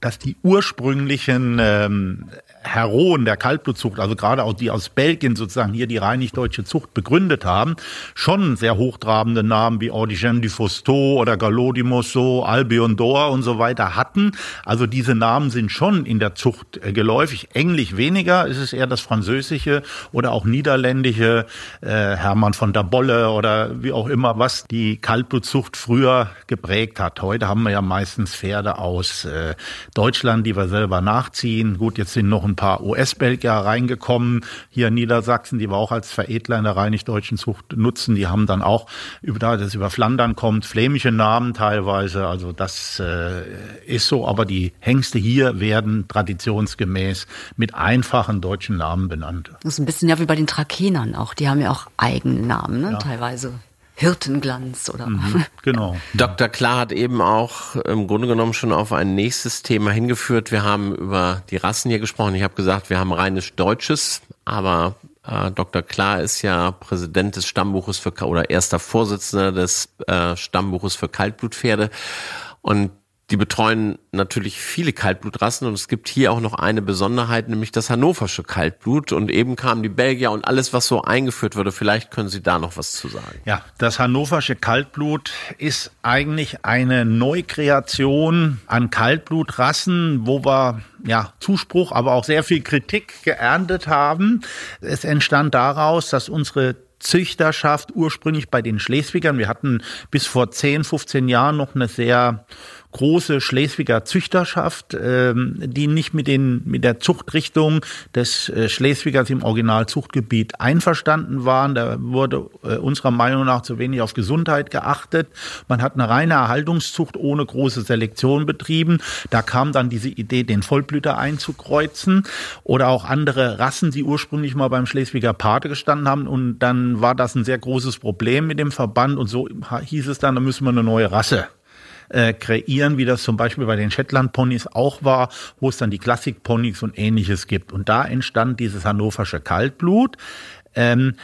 dass 0.00 0.18
die 0.18 0.36
ursprünglichen 0.42 1.58
ähm, 1.60 2.28
Heroen 2.62 3.24
der 3.24 3.36
Kaltblutzucht, 3.36 3.98
also 3.98 4.14
gerade 4.16 4.44
auch 4.44 4.52
die 4.52 4.70
aus 4.70 4.90
Belgien 4.90 5.34
sozusagen 5.34 5.72
hier 5.72 5.86
die 5.86 5.96
rheinig-deutsche 5.96 6.64
Zucht 6.64 6.92
begründet 6.92 7.44
haben, 7.44 7.76
schon 8.14 8.56
sehr 8.56 8.76
hochtrabende 8.76 9.42
Namen 9.42 9.80
wie 9.80 9.90
Audigen 9.90 10.42
du 10.42 10.48
Fausto 10.48 11.18
oder 11.18 11.36
Gallo 11.36 11.72
di 11.72 11.82
Mosso, 11.82 12.44
Albion 12.44 12.96
d'Or 12.96 13.30
und 13.30 13.42
so 13.42 13.58
weiter 13.58 13.96
hatten. 13.96 14.32
Also 14.64 14.86
diese 14.86 15.14
Namen 15.14 15.50
sind 15.50 15.72
schon 15.72 16.04
in 16.04 16.18
der 16.18 16.34
Zucht 16.34 16.78
äh, 16.82 16.92
geläufig. 16.92 17.48
Englisch 17.54 17.96
weniger, 17.96 18.46
ist 18.46 18.58
es 18.58 18.72
eher 18.72 18.86
das 18.86 19.00
Französische 19.00 19.82
oder 20.12 20.32
auch 20.32 20.44
Niederländische, 20.44 21.46
äh, 21.80 21.88
Hermann 21.88 22.52
von 22.52 22.72
der 22.72 22.82
Bolle 22.82 23.30
oder 23.30 23.82
wie 23.82 23.92
auch 23.92 24.08
immer, 24.08 24.38
was 24.38 24.64
die 24.70 24.98
Kaltblutzucht 24.98 25.76
früher 25.76 26.30
geprägt 26.46 27.00
hat. 27.00 27.22
Heute 27.22 27.48
haben 27.48 27.62
wir 27.62 27.70
ja 27.70 27.82
meistens 27.82 28.34
Pferde 28.34 28.78
aus 28.78 29.24
äh, 29.24 29.54
Deutschland, 29.94 30.46
die 30.46 30.56
wir 30.56 30.68
selber 30.68 31.00
nachziehen. 31.00 31.78
Gut, 31.78 31.96
jetzt 31.96 32.12
sind 32.12 32.28
noch 32.28 32.49
ein 32.50 32.56
paar 32.56 32.82
US-Belgier 32.82 33.52
reingekommen, 33.52 34.44
hier 34.70 34.88
in 34.88 34.94
Niedersachsen, 34.94 35.58
die 35.58 35.68
wir 35.68 35.76
auch 35.76 35.92
als 35.92 36.12
Veredler 36.12 36.58
in 36.58 36.64
der 36.64 36.76
rheinig-deutschen 36.76 37.38
Zucht 37.38 37.76
nutzen. 37.76 38.14
Die 38.14 38.26
haben 38.26 38.46
dann 38.46 38.62
auch, 38.62 38.86
über 39.22 39.38
da 39.38 39.56
das 39.56 39.74
über 39.74 39.90
Flandern 39.90 40.36
kommt, 40.36 40.64
flämische 40.64 41.10
Namen 41.10 41.54
teilweise. 41.54 42.26
Also 42.26 42.52
das 42.52 43.00
äh, 43.00 43.42
ist 43.86 44.06
so, 44.06 44.26
aber 44.26 44.44
die 44.44 44.72
Hengste 44.80 45.18
hier 45.18 45.60
werden 45.60 46.06
traditionsgemäß 46.08 47.26
mit 47.56 47.74
einfachen 47.74 48.40
deutschen 48.40 48.76
Namen 48.76 49.08
benannt. 49.08 49.50
Das 49.62 49.74
ist 49.74 49.78
ein 49.78 49.86
bisschen 49.86 50.08
ja 50.08 50.18
wie 50.18 50.26
bei 50.26 50.36
den 50.36 50.46
Trakenern 50.46 51.14
auch. 51.14 51.34
Die 51.34 51.48
haben 51.48 51.60
ja 51.60 51.70
auch 51.70 51.86
eigene 51.96 52.40
Namen, 52.40 52.80
ne? 52.80 52.92
Ja. 52.92 52.98
teilweise. 52.98 53.54
Hirtenglanz 54.00 54.88
oder. 54.88 55.06
Mhm, 55.06 55.44
genau. 55.62 55.94
Dr. 56.14 56.48
Klar 56.48 56.78
hat 56.78 56.92
eben 56.92 57.20
auch 57.20 57.76
im 57.76 58.06
Grunde 58.06 58.28
genommen 58.28 58.54
schon 58.54 58.72
auf 58.72 58.94
ein 58.94 59.14
nächstes 59.14 59.62
Thema 59.62 59.90
hingeführt. 59.90 60.50
Wir 60.50 60.62
haben 60.62 60.94
über 60.94 61.42
die 61.50 61.58
Rassen 61.58 61.90
hier 61.90 61.98
gesprochen. 61.98 62.34
Ich 62.34 62.42
habe 62.42 62.54
gesagt, 62.54 62.88
wir 62.88 62.98
haben 62.98 63.12
reines 63.12 63.54
Deutsches, 63.56 64.22
aber 64.46 64.94
äh, 65.26 65.50
Dr. 65.50 65.82
Klar 65.82 66.22
ist 66.22 66.40
ja 66.40 66.70
Präsident 66.70 67.36
des 67.36 67.46
Stammbuches 67.46 67.98
für 67.98 68.12
oder 68.24 68.48
erster 68.48 68.78
Vorsitzender 68.78 69.52
des 69.52 69.90
äh, 70.06 70.34
Stammbuches 70.34 70.96
für 70.96 71.10
Kaltblutpferde. 71.10 71.90
Und 72.62 72.92
die 73.30 73.36
betreuen 73.36 73.98
natürlich 74.10 74.60
viele 74.60 74.92
Kaltblutrassen 74.92 75.68
und 75.68 75.74
es 75.74 75.86
gibt 75.86 76.08
hier 76.08 76.32
auch 76.32 76.40
noch 76.40 76.54
eine 76.54 76.82
Besonderheit, 76.82 77.48
nämlich 77.48 77.70
das 77.70 77.88
hannoversche 77.88 78.42
Kaltblut. 78.42 79.12
Und 79.12 79.30
eben 79.30 79.54
kamen 79.54 79.84
die 79.84 79.88
Belgier 79.88 80.32
und 80.32 80.44
alles, 80.44 80.72
was 80.72 80.88
so 80.88 81.02
eingeführt 81.02 81.54
wurde. 81.54 81.70
Vielleicht 81.70 82.10
können 82.10 82.28
Sie 82.28 82.42
da 82.42 82.58
noch 82.58 82.76
was 82.76 82.92
zu 82.92 83.06
sagen. 83.06 83.40
Ja, 83.44 83.62
das 83.78 84.00
hannoversche 84.00 84.56
Kaltblut 84.56 85.30
ist 85.58 85.92
eigentlich 86.02 86.64
eine 86.64 87.04
Neukreation 87.04 88.60
an 88.66 88.90
Kaltblutrassen, 88.90 90.26
wo 90.26 90.44
wir 90.44 90.82
ja, 91.04 91.32
Zuspruch, 91.38 91.92
aber 91.92 92.14
auch 92.14 92.24
sehr 92.24 92.42
viel 92.42 92.62
Kritik 92.62 93.22
geerntet 93.22 93.86
haben. 93.86 94.40
Es 94.80 95.04
entstand 95.04 95.54
daraus, 95.54 96.10
dass 96.10 96.28
unsere 96.28 96.74
Züchterschaft 97.00 97.90
ursprünglich 97.94 98.50
bei 98.50 98.62
den 98.62 98.78
Schleswigern, 98.78 99.38
wir 99.38 99.48
hatten 99.48 99.82
bis 100.10 100.26
vor 100.26 100.50
10, 100.50 100.84
15 100.84 101.28
Jahren 101.28 101.56
noch 101.56 101.74
eine 101.74 101.88
sehr 101.88 102.44
große 102.92 103.40
Schleswiger 103.40 104.04
Züchterschaft, 104.04 104.96
ähm, 105.00 105.56
die 105.58 105.86
nicht 105.86 106.12
mit, 106.12 106.26
den, 106.26 106.62
mit 106.64 106.82
der 106.84 106.98
Zuchtrichtung 107.00 107.84
des 108.14 108.48
äh, 108.48 108.68
Schleswigers 108.68 109.30
im 109.30 109.42
Originalzuchtgebiet 109.42 110.60
einverstanden 110.60 111.44
waren. 111.44 111.74
Da 111.74 111.96
wurde 112.00 112.50
äh, 112.64 112.76
unserer 112.76 113.10
Meinung 113.10 113.44
nach 113.44 113.62
zu 113.62 113.78
wenig 113.78 114.00
auf 114.00 114.14
Gesundheit 114.14 114.70
geachtet. 114.70 115.28
Man 115.68 115.82
hat 115.82 115.94
eine 115.94 116.08
reine 116.08 116.34
Erhaltungszucht 116.34 117.16
ohne 117.16 117.46
große 117.46 117.82
Selektion 117.82 118.46
betrieben. 118.46 118.98
Da 119.30 119.42
kam 119.42 119.72
dann 119.72 119.88
diese 119.88 120.08
Idee, 120.08 120.42
den 120.42 120.62
Vollblüter 120.62 121.16
einzukreuzen 121.16 122.24
oder 122.64 122.88
auch 122.88 123.04
andere 123.04 123.58
Rassen, 123.58 123.92
die 123.92 124.02
ursprünglich 124.02 124.54
mal 124.54 124.68
beim 124.68 124.86
Schleswiger 124.86 125.32
Pate 125.32 125.68
gestanden 125.68 126.08
haben. 126.08 126.26
Und 126.26 126.58
dann 126.58 127.00
war 127.00 127.14
das 127.14 127.36
ein 127.36 127.44
sehr 127.44 127.58
großes 127.58 127.98
Problem 127.98 128.48
mit 128.48 128.58
dem 128.58 128.72
Verband 128.72 129.18
und 129.18 129.28
so 129.28 129.48
hieß 129.84 130.08
es 130.08 130.18
dann, 130.18 130.34
da 130.34 130.40
müssen 130.40 130.64
wir 130.64 130.70
eine 130.70 130.82
neue 130.82 131.10
Rasse 131.12 131.48
äh, 132.10 132.32
kreieren, 132.32 132.98
wie 132.98 133.04
das 133.04 133.22
zum 133.22 133.36
Beispiel 133.36 133.66
bei 133.66 133.76
den 133.76 133.90
Shetland-Ponys 133.90 134.66
auch 134.68 135.02
war, 135.02 135.30
wo 135.58 135.68
es 135.68 135.78
dann 135.78 135.90
die 135.90 135.98
Klassik-Ponys 135.98 136.82
und 136.82 136.98
ähnliches 136.98 137.46
gibt. 137.46 137.72
Und 137.72 137.88
da 137.88 138.04
entstand 138.04 138.60
dieses 138.60 138.84
hannoversche 138.84 139.40
Kaltblut. 139.40 140.16
Ähm, 140.74 141.14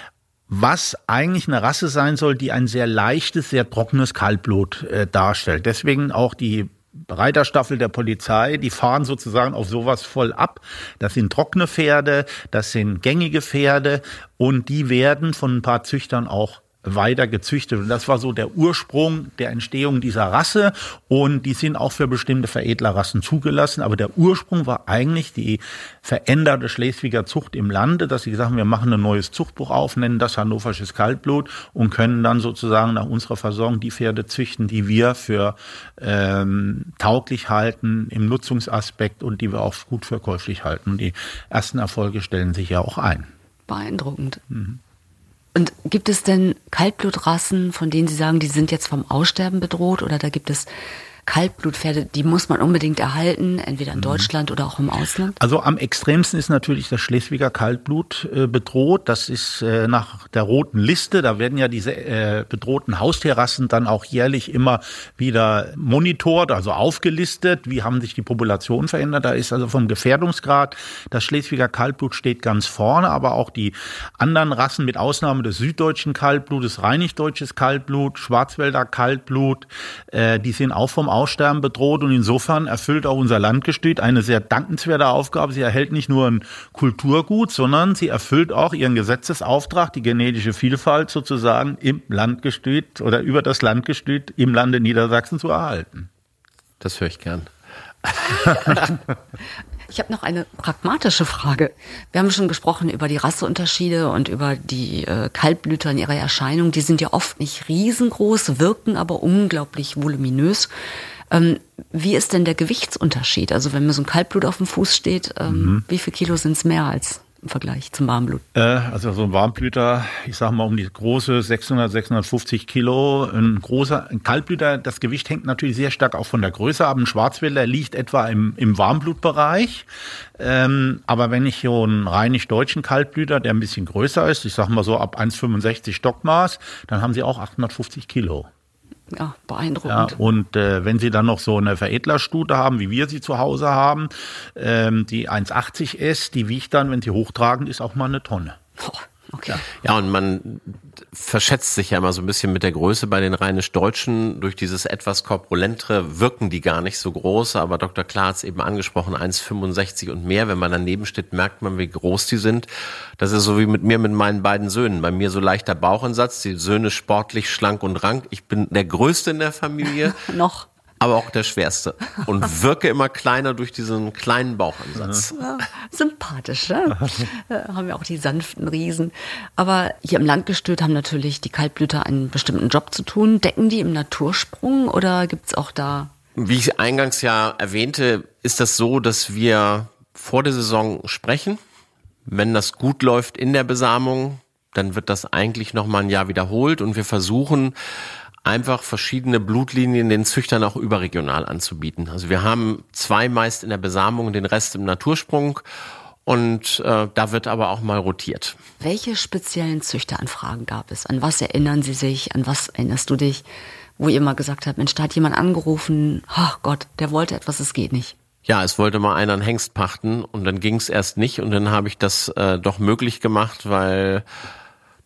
was 0.48 0.96
eigentlich 1.08 1.48
eine 1.48 1.62
Rasse 1.62 1.88
sein 1.88 2.16
soll, 2.16 2.36
die 2.36 2.52
ein 2.52 2.68
sehr 2.68 2.86
leichtes, 2.86 3.50
sehr 3.50 3.68
trockenes 3.68 4.14
Kaltblut 4.14 4.84
äh, 4.84 5.06
darstellt. 5.06 5.66
Deswegen 5.66 6.12
auch 6.12 6.34
die 6.34 6.70
Reiterstaffel 7.08 7.78
der 7.78 7.88
Polizei, 7.88 8.56
die 8.56 8.70
fahren 8.70 9.04
sozusagen 9.04 9.54
auf 9.54 9.68
sowas 9.68 10.02
voll 10.02 10.32
ab. 10.32 10.60
Das 10.98 11.14
sind 11.14 11.32
trockene 11.32 11.66
Pferde, 11.66 12.26
das 12.50 12.72
sind 12.72 13.02
gängige 13.02 13.42
Pferde 13.42 14.02
und 14.36 14.68
die 14.68 14.88
werden 14.88 15.34
von 15.34 15.56
ein 15.56 15.62
paar 15.62 15.82
Züchtern 15.82 16.26
auch 16.26 16.62
weiter 16.94 17.26
gezüchtet. 17.26 17.80
Und 17.80 17.88
das 17.88 18.08
war 18.08 18.18
so 18.18 18.32
der 18.32 18.56
Ursprung 18.56 19.30
der 19.38 19.50
Entstehung 19.50 20.00
dieser 20.00 20.24
Rasse. 20.24 20.72
Und 21.08 21.42
die 21.42 21.54
sind 21.54 21.76
auch 21.76 21.92
für 21.92 22.06
bestimmte 22.06 22.48
Veredlerrassen 22.48 23.22
zugelassen. 23.22 23.82
Aber 23.82 23.96
der 23.96 24.16
Ursprung 24.16 24.66
war 24.66 24.88
eigentlich 24.88 25.32
die 25.32 25.60
veränderte 26.02 26.68
Schleswiger 26.68 27.26
Zucht 27.26 27.56
im 27.56 27.70
Lande, 27.70 28.06
dass 28.06 28.22
sie 28.22 28.30
gesagt 28.30 28.50
haben, 28.50 28.56
wir 28.56 28.64
machen 28.64 28.92
ein 28.92 29.00
neues 29.00 29.30
Zuchtbuch 29.30 29.70
auf, 29.70 29.96
nennen 29.96 30.18
das 30.18 30.38
hannoversches 30.38 30.94
Kaltblut 30.94 31.50
und 31.72 31.90
können 31.90 32.22
dann 32.22 32.40
sozusagen 32.40 32.94
nach 32.94 33.06
unserer 33.06 33.36
Versorgung 33.36 33.80
die 33.80 33.90
Pferde 33.90 34.26
züchten, 34.26 34.68
die 34.68 34.88
wir 34.88 35.14
für 35.14 35.56
ähm, 36.00 36.92
tauglich 36.98 37.48
halten 37.48 38.08
im 38.10 38.26
Nutzungsaspekt 38.26 39.22
und 39.22 39.40
die 39.40 39.52
wir 39.52 39.60
auch 39.60 39.74
gut 39.88 40.06
verkäuflich 40.06 40.64
halten. 40.64 40.92
Und 40.92 41.00
die 41.00 41.12
ersten 41.50 41.78
Erfolge 41.78 42.20
stellen 42.20 42.54
sich 42.54 42.70
ja 42.70 42.80
auch 42.80 42.98
ein. 42.98 43.26
Beeindruckend. 43.66 44.40
Mhm. 44.48 44.78
Und 45.56 45.72
gibt 45.86 46.10
es 46.10 46.22
denn 46.22 46.54
Kaltblutrassen, 46.70 47.72
von 47.72 47.88
denen 47.88 48.08
Sie 48.08 48.14
sagen, 48.14 48.40
die 48.40 48.46
sind 48.46 48.70
jetzt 48.70 48.88
vom 48.88 49.10
Aussterben 49.10 49.58
bedroht 49.58 50.02
oder 50.02 50.18
da 50.18 50.28
gibt 50.28 50.50
es 50.50 50.66
Kaltblutpferde, 51.26 52.06
die 52.06 52.22
muss 52.22 52.48
man 52.48 52.62
unbedingt 52.62 53.00
erhalten, 53.00 53.58
entweder 53.58 53.92
in 53.92 53.98
mhm. 53.98 54.02
Deutschland 54.02 54.52
oder 54.52 54.64
auch 54.64 54.78
im 54.78 54.88
Ausland? 54.88 55.36
Also 55.40 55.60
am 55.60 55.76
extremsten 55.76 56.38
ist 56.38 56.48
natürlich 56.48 56.88
das 56.88 57.00
Schleswiger 57.00 57.50
Kaltblut 57.50 58.28
äh, 58.32 58.46
bedroht. 58.46 59.08
Das 59.08 59.28
ist 59.28 59.60
äh, 59.60 59.88
nach 59.88 60.28
der 60.28 60.42
roten 60.42 60.78
Liste. 60.78 61.22
Da 61.22 61.40
werden 61.40 61.58
ja 61.58 61.66
diese 61.66 61.94
äh, 61.94 62.44
bedrohten 62.48 63.00
Haustierrassen 63.00 63.66
dann 63.66 63.88
auch 63.88 64.04
jährlich 64.04 64.54
immer 64.54 64.80
wieder 65.16 65.72
monitort, 65.76 66.52
also 66.52 66.70
aufgelistet. 66.70 67.68
Wie 67.68 67.82
haben 67.82 68.00
sich 68.00 68.14
die 68.14 68.22
Populationen 68.22 68.86
verändert? 68.86 69.24
Da 69.24 69.32
ist 69.32 69.52
also 69.52 69.66
vom 69.66 69.88
Gefährdungsgrad 69.88 70.76
das 71.10 71.24
Schleswiger 71.24 71.68
Kaltblut 71.68 72.14
steht 72.14 72.40
ganz 72.40 72.66
vorne, 72.66 73.10
aber 73.10 73.34
auch 73.34 73.50
die 73.50 73.72
anderen 74.16 74.52
Rassen 74.52 74.84
mit 74.84 74.96
Ausnahme 74.96 75.42
des 75.42 75.58
süddeutschen 75.58 76.12
Kaltblutes, 76.12 76.82
rheinig-deutsches 76.82 77.56
Kaltblut, 77.56 78.18
Schwarzwälder 78.18 78.84
Kaltblut, 78.84 79.66
die 80.12 80.52
sind 80.52 80.72
auch 80.72 80.90
vom 80.90 81.08
Aussterben 81.16 81.62
bedroht 81.62 82.04
und 82.04 82.12
insofern 82.12 82.66
erfüllt 82.66 83.06
auch 83.06 83.16
unser 83.16 83.38
Landgestüt 83.38 84.00
eine 84.00 84.22
sehr 84.22 84.40
dankenswerte 84.40 85.08
Aufgabe. 85.08 85.52
Sie 85.52 85.62
erhält 85.62 85.92
nicht 85.92 86.08
nur 86.08 86.30
ein 86.30 86.44
Kulturgut, 86.72 87.50
sondern 87.50 87.94
sie 87.94 88.08
erfüllt 88.08 88.52
auch 88.52 88.74
ihren 88.74 88.94
Gesetzesauftrag, 88.94 89.92
die 89.92 90.02
genetische 90.02 90.52
Vielfalt 90.52 91.10
sozusagen 91.10 91.78
im 91.80 92.02
Landgestüt 92.08 93.00
oder 93.00 93.20
über 93.20 93.42
das 93.42 93.62
Landgestüt 93.62 94.34
im 94.36 94.52
Lande 94.52 94.80
Niedersachsen 94.80 95.38
zu 95.38 95.48
erhalten. 95.48 96.10
Das 96.78 97.00
höre 97.00 97.08
ich 97.08 97.18
gern. 97.18 97.42
Ich 99.88 99.98
habe 99.98 100.12
noch 100.12 100.22
eine 100.22 100.46
pragmatische 100.56 101.24
Frage. 101.24 101.72
Wir 102.12 102.20
haben 102.20 102.30
schon 102.30 102.48
gesprochen 102.48 102.88
über 102.88 103.08
die 103.08 103.16
Rasseunterschiede 103.16 104.08
und 104.08 104.28
über 104.28 104.56
die 104.56 105.04
äh, 105.04 105.28
Kaltblüter 105.32 105.90
in 105.90 105.98
ihrer 105.98 106.14
Erscheinung. 106.14 106.72
Die 106.72 106.80
sind 106.80 107.00
ja 107.00 107.12
oft 107.12 107.38
nicht 107.40 107.68
riesengroß, 107.68 108.58
wirken 108.58 108.96
aber 108.96 109.22
unglaublich 109.22 109.96
voluminös. 109.96 110.68
Ähm, 111.30 111.58
wie 111.92 112.16
ist 112.16 112.32
denn 112.32 112.44
der 112.44 112.54
Gewichtsunterschied? 112.54 113.52
Also 113.52 113.72
wenn 113.72 113.86
mir 113.86 113.92
so 113.92 114.02
ein 114.02 114.06
Kaltblut 114.06 114.44
auf 114.44 114.58
dem 114.58 114.66
Fuß 114.66 114.94
steht, 114.94 115.34
ähm, 115.38 115.52
mhm. 115.52 115.84
wie 115.88 115.98
viel 115.98 116.12
Kilo 116.12 116.36
sind 116.36 116.52
es 116.52 116.64
mehr 116.64 116.84
als 116.84 117.20
im 117.46 117.48
Vergleich 117.48 117.92
zum 117.92 118.08
Warmblut? 118.08 118.40
Äh, 118.54 118.60
also 118.60 119.12
so 119.12 119.22
ein 119.22 119.32
Warmblüter, 119.32 120.04
ich 120.26 120.36
sage 120.36 120.54
mal 120.54 120.64
um 120.64 120.76
die 120.76 120.88
große 120.92 121.42
600, 121.42 121.90
650 121.90 122.66
Kilo. 122.66 123.24
Ein 123.24 123.60
großer 123.60 124.10
ein 124.10 124.22
Kaltblüter, 124.22 124.78
das 124.78 124.98
Gewicht 124.98 125.30
hängt 125.30 125.46
natürlich 125.46 125.76
sehr 125.76 125.92
stark 125.92 126.16
auch 126.16 126.26
von 126.26 126.42
der 126.42 126.50
Größe 126.50 126.84
ab. 126.84 126.96
Ein 126.96 127.06
Schwarzwälder 127.06 127.66
liegt 127.66 127.94
etwa 127.94 128.26
im, 128.26 128.54
im 128.56 128.76
Warmblutbereich. 128.76 129.86
Ähm, 130.38 131.00
aber 131.06 131.30
wenn 131.30 131.46
ich 131.46 131.60
so 131.60 131.84
einen 131.84 132.08
rheinisch-deutschen 132.08 132.82
Kaltblüter, 132.82 133.38
der 133.38 133.54
ein 133.54 133.60
bisschen 133.60 133.86
größer 133.86 134.28
ist, 134.28 134.44
ich 134.44 134.54
sage 134.54 134.72
mal 134.72 134.84
so 134.84 134.98
ab 134.98 135.18
1,65 135.20 135.92
Stockmaß, 135.92 136.58
dann 136.88 137.00
haben 137.00 137.14
sie 137.14 137.22
auch 137.22 137.38
850 137.38 138.08
Kilo 138.08 138.46
ja, 139.16 139.34
beeindruckend. 139.46 140.10
Ja, 140.12 140.16
und 140.18 140.56
äh, 140.56 140.84
wenn 140.84 140.98
Sie 140.98 141.10
dann 141.10 141.26
noch 141.26 141.38
so 141.38 141.58
eine 141.58 141.76
Veredlerstute 141.76 142.56
haben, 142.56 142.80
wie 142.80 142.90
wir 142.90 143.08
sie 143.08 143.20
zu 143.20 143.38
Hause 143.38 143.68
haben, 143.68 144.08
ähm, 144.56 145.06
die 145.06 145.30
1,80 145.30 145.94
ist, 145.96 146.34
die 146.34 146.48
wiegt 146.48 146.74
dann, 146.74 146.90
wenn 146.90 147.02
sie 147.02 147.10
hochtragend 147.10 147.68
ist, 147.68 147.80
auch 147.80 147.94
mal 147.94 148.06
eine 148.06 148.22
Tonne. 148.22 148.54
Okay. 149.32 149.54
Ja. 149.82 149.96
und 149.96 150.10
man 150.10 150.60
verschätzt 151.12 151.74
sich 151.74 151.90
ja 151.90 151.98
immer 151.98 152.12
so 152.12 152.22
ein 152.22 152.26
bisschen 152.26 152.52
mit 152.52 152.62
der 152.62 152.72
Größe 152.72 153.06
bei 153.06 153.20
den 153.20 153.34
Rheinisch-Deutschen. 153.34 154.40
Durch 154.40 154.54
dieses 154.54 154.86
etwas 154.86 155.24
korpulentere 155.24 156.20
wirken 156.20 156.50
die 156.50 156.60
gar 156.60 156.80
nicht 156.80 156.98
so 156.98 157.12
groß, 157.12 157.56
aber 157.56 157.78
Dr. 157.78 158.04
Klar 158.04 158.28
hat 158.28 158.36
es 158.36 158.44
eben 158.44 158.60
angesprochen, 158.60 159.14
1,65 159.16 160.10
und 160.10 160.24
mehr. 160.24 160.48
Wenn 160.48 160.58
man 160.58 160.70
daneben 160.70 161.06
steht, 161.06 161.32
merkt 161.32 161.62
man, 161.62 161.78
wie 161.78 161.88
groß 161.88 162.26
die 162.26 162.36
sind. 162.36 162.66
Das 163.18 163.32
ist 163.32 163.44
so 163.44 163.58
wie 163.58 163.66
mit 163.66 163.82
mir 163.82 163.98
mit 163.98 164.12
meinen 164.12 164.42
beiden 164.42 164.70
Söhnen. 164.70 165.02
Bei 165.02 165.10
mir 165.10 165.30
so 165.30 165.40
leichter 165.40 165.74
Bauchansatz, 165.74 166.42
die 166.42 166.56
Söhne 166.56 166.90
sportlich, 166.90 167.50
schlank 167.50 167.82
und 167.82 167.96
rank. 167.96 168.24
Ich 168.30 168.44
bin 168.44 168.68
der 168.70 168.84
Größte 168.84 169.30
in 169.30 169.38
der 169.38 169.52
Familie. 169.52 170.14
Noch 170.34 170.68
aber 170.98 171.16
auch 171.16 171.30
der 171.30 171.42
schwerste 171.42 171.94
und 172.26 172.42
wirke 172.62 172.88
immer 172.88 173.08
kleiner 173.08 173.54
durch 173.54 173.72
diesen 173.72 174.12
kleinen 174.12 174.56
Bauchansatz. 174.56 175.34
Ja, 175.40 175.58
sympathisch, 175.90 176.68
ne? 176.68 176.96
Äh, 177.48 177.68
haben 177.72 177.86
wir 177.86 177.96
auch 177.96 178.02
die 178.02 178.16
sanften 178.16 178.66
Riesen. 178.66 179.12
Aber 179.54 179.94
hier 180.02 180.18
im 180.18 180.26
Landgestüt 180.26 180.82
haben 180.82 180.92
natürlich 180.92 181.40
die 181.40 181.48
Kaltblüter 181.48 182.06
einen 182.06 182.30
bestimmten 182.30 182.68
Job 182.68 182.92
zu 182.94 183.02
tun. 183.02 183.40
Decken 183.40 183.68
die 183.68 183.80
im 183.80 183.92
Natursprung 183.92 184.88
oder 184.88 185.26
gibt's 185.26 185.54
auch 185.54 185.70
da? 185.70 186.10
Wie 186.34 186.56
ich 186.56 186.80
eingangs 186.80 187.22
ja 187.22 187.54
erwähnte, 187.58 188.24
ist 188.42 188.60
das 188.60 188.76
so, 188.76 189.00
dass 189.00 189.34
wir 189.34 189.88
vor 190.14 190.42
der 190.42 190.52
Saison 190.52 191.00
sprechen. 191.06 191.58
Wenn 192.24 192.54
das 192.54 192.72
gut 192.72 193.02
läuft 193.02 193.36
in 193.36 193.52
der 193.52 193.64
Besamung, 193.64 194.40
dann 194.74 194.94
wird 194.94 195.08
das 195.08 195.32
eigentlich 195.32 195.74
noch 195.74 195.86
mal 195.86 196.00
ein 196.00 196.10
Jahr 196.10 196.28
wiederholt 196.28 196.80
und 196.80 196.96
wir 196.96 197.04
versuchen 197.04 197.74
einfach 198.46 198.82
verschiedene 198.82 199.40
Blutlinien 199.40 200.08
den 200.08 200.24
Züchtern 200.24 200.64
auch 200.64 200.76
überregional 200.76 201.44
anzubieten. 201.44 202.08
Also 202.08 202.30
wir 202.30 202.42
haben 202.42 202.84
zwei 202.92 203.28
meist 203.28 203.64
in 203.64 203.70
der 203.70 203.76
Besamung 203.76 204.32
den 204.32 204.46
Rest 204.46 204.74
im 204.76 204.84
Natursprung. 204.84 205.60
Und 206.24 206.80
äh, 206.80 207.06
da 207.14 207.30
wird 207.30 207.46
aber 207.46 207.70
auch 207.70 207.82
mal 207.82 207.98
rotiert. 207.98 208.56
Welche 208.80 209.14
speziellen 209.14 209.80
Züchteranfragen 209.80 210.66
gab 210.66 210.90
es? 210.90 211.06
An 211.06 211.22
was 211.22 211.40
erinnern 211.40 211.82
Sie 211.82 211.94
sich? 211.94 212.34
An 212.34 212.46
was 212.48 212.68
erinnerst 212.68 213.10
du 213.10 213.16
dich? 213.16 213.44
Wo 213.96 214.08
ihr 214.08 214.20
mal 214.20 214.34
gesagt 214.34 214.66
habt, 214.66 214.76
Mensch, 214.76 214.94
da 214.94 215.04
hat 215.04 215.14
jemand 215.14 215.38
angerufen, 215.38 216.22
ach 216.26 216.62
Gott, 216.62 216.88
der 216.98 217.12
wollte 217.12 217.36
etwas, 217.36 217.60
es 217.60 217.74
geht 217.74 217.92
nicht. 217.92 218.16
Ja, 218.42 218.62
es 218.62 218.78
wollte 218.78 218.98
mal 218.98 219.14
einer 219.14 219.34
einen 219.34 219.42
Hengst 219.42 219.72
pachten 219.72 220.24
und 220.24 220.44
dann 220.44 220.60
ging 220.60 220.76
es 220.76 220.88
erst 220.88 221.16
nicht 221.16 221.40
und 221.40 221.50
dann 221.52 221.70
habe 221.70 221.88
ich 221.88 221.96
das 221.96 222.28
äh, 222.30 222.58
doch 222.58 222.78
möglich 222.78 223.20
gemacht, 223.20 223.68
weil 223.68 224.24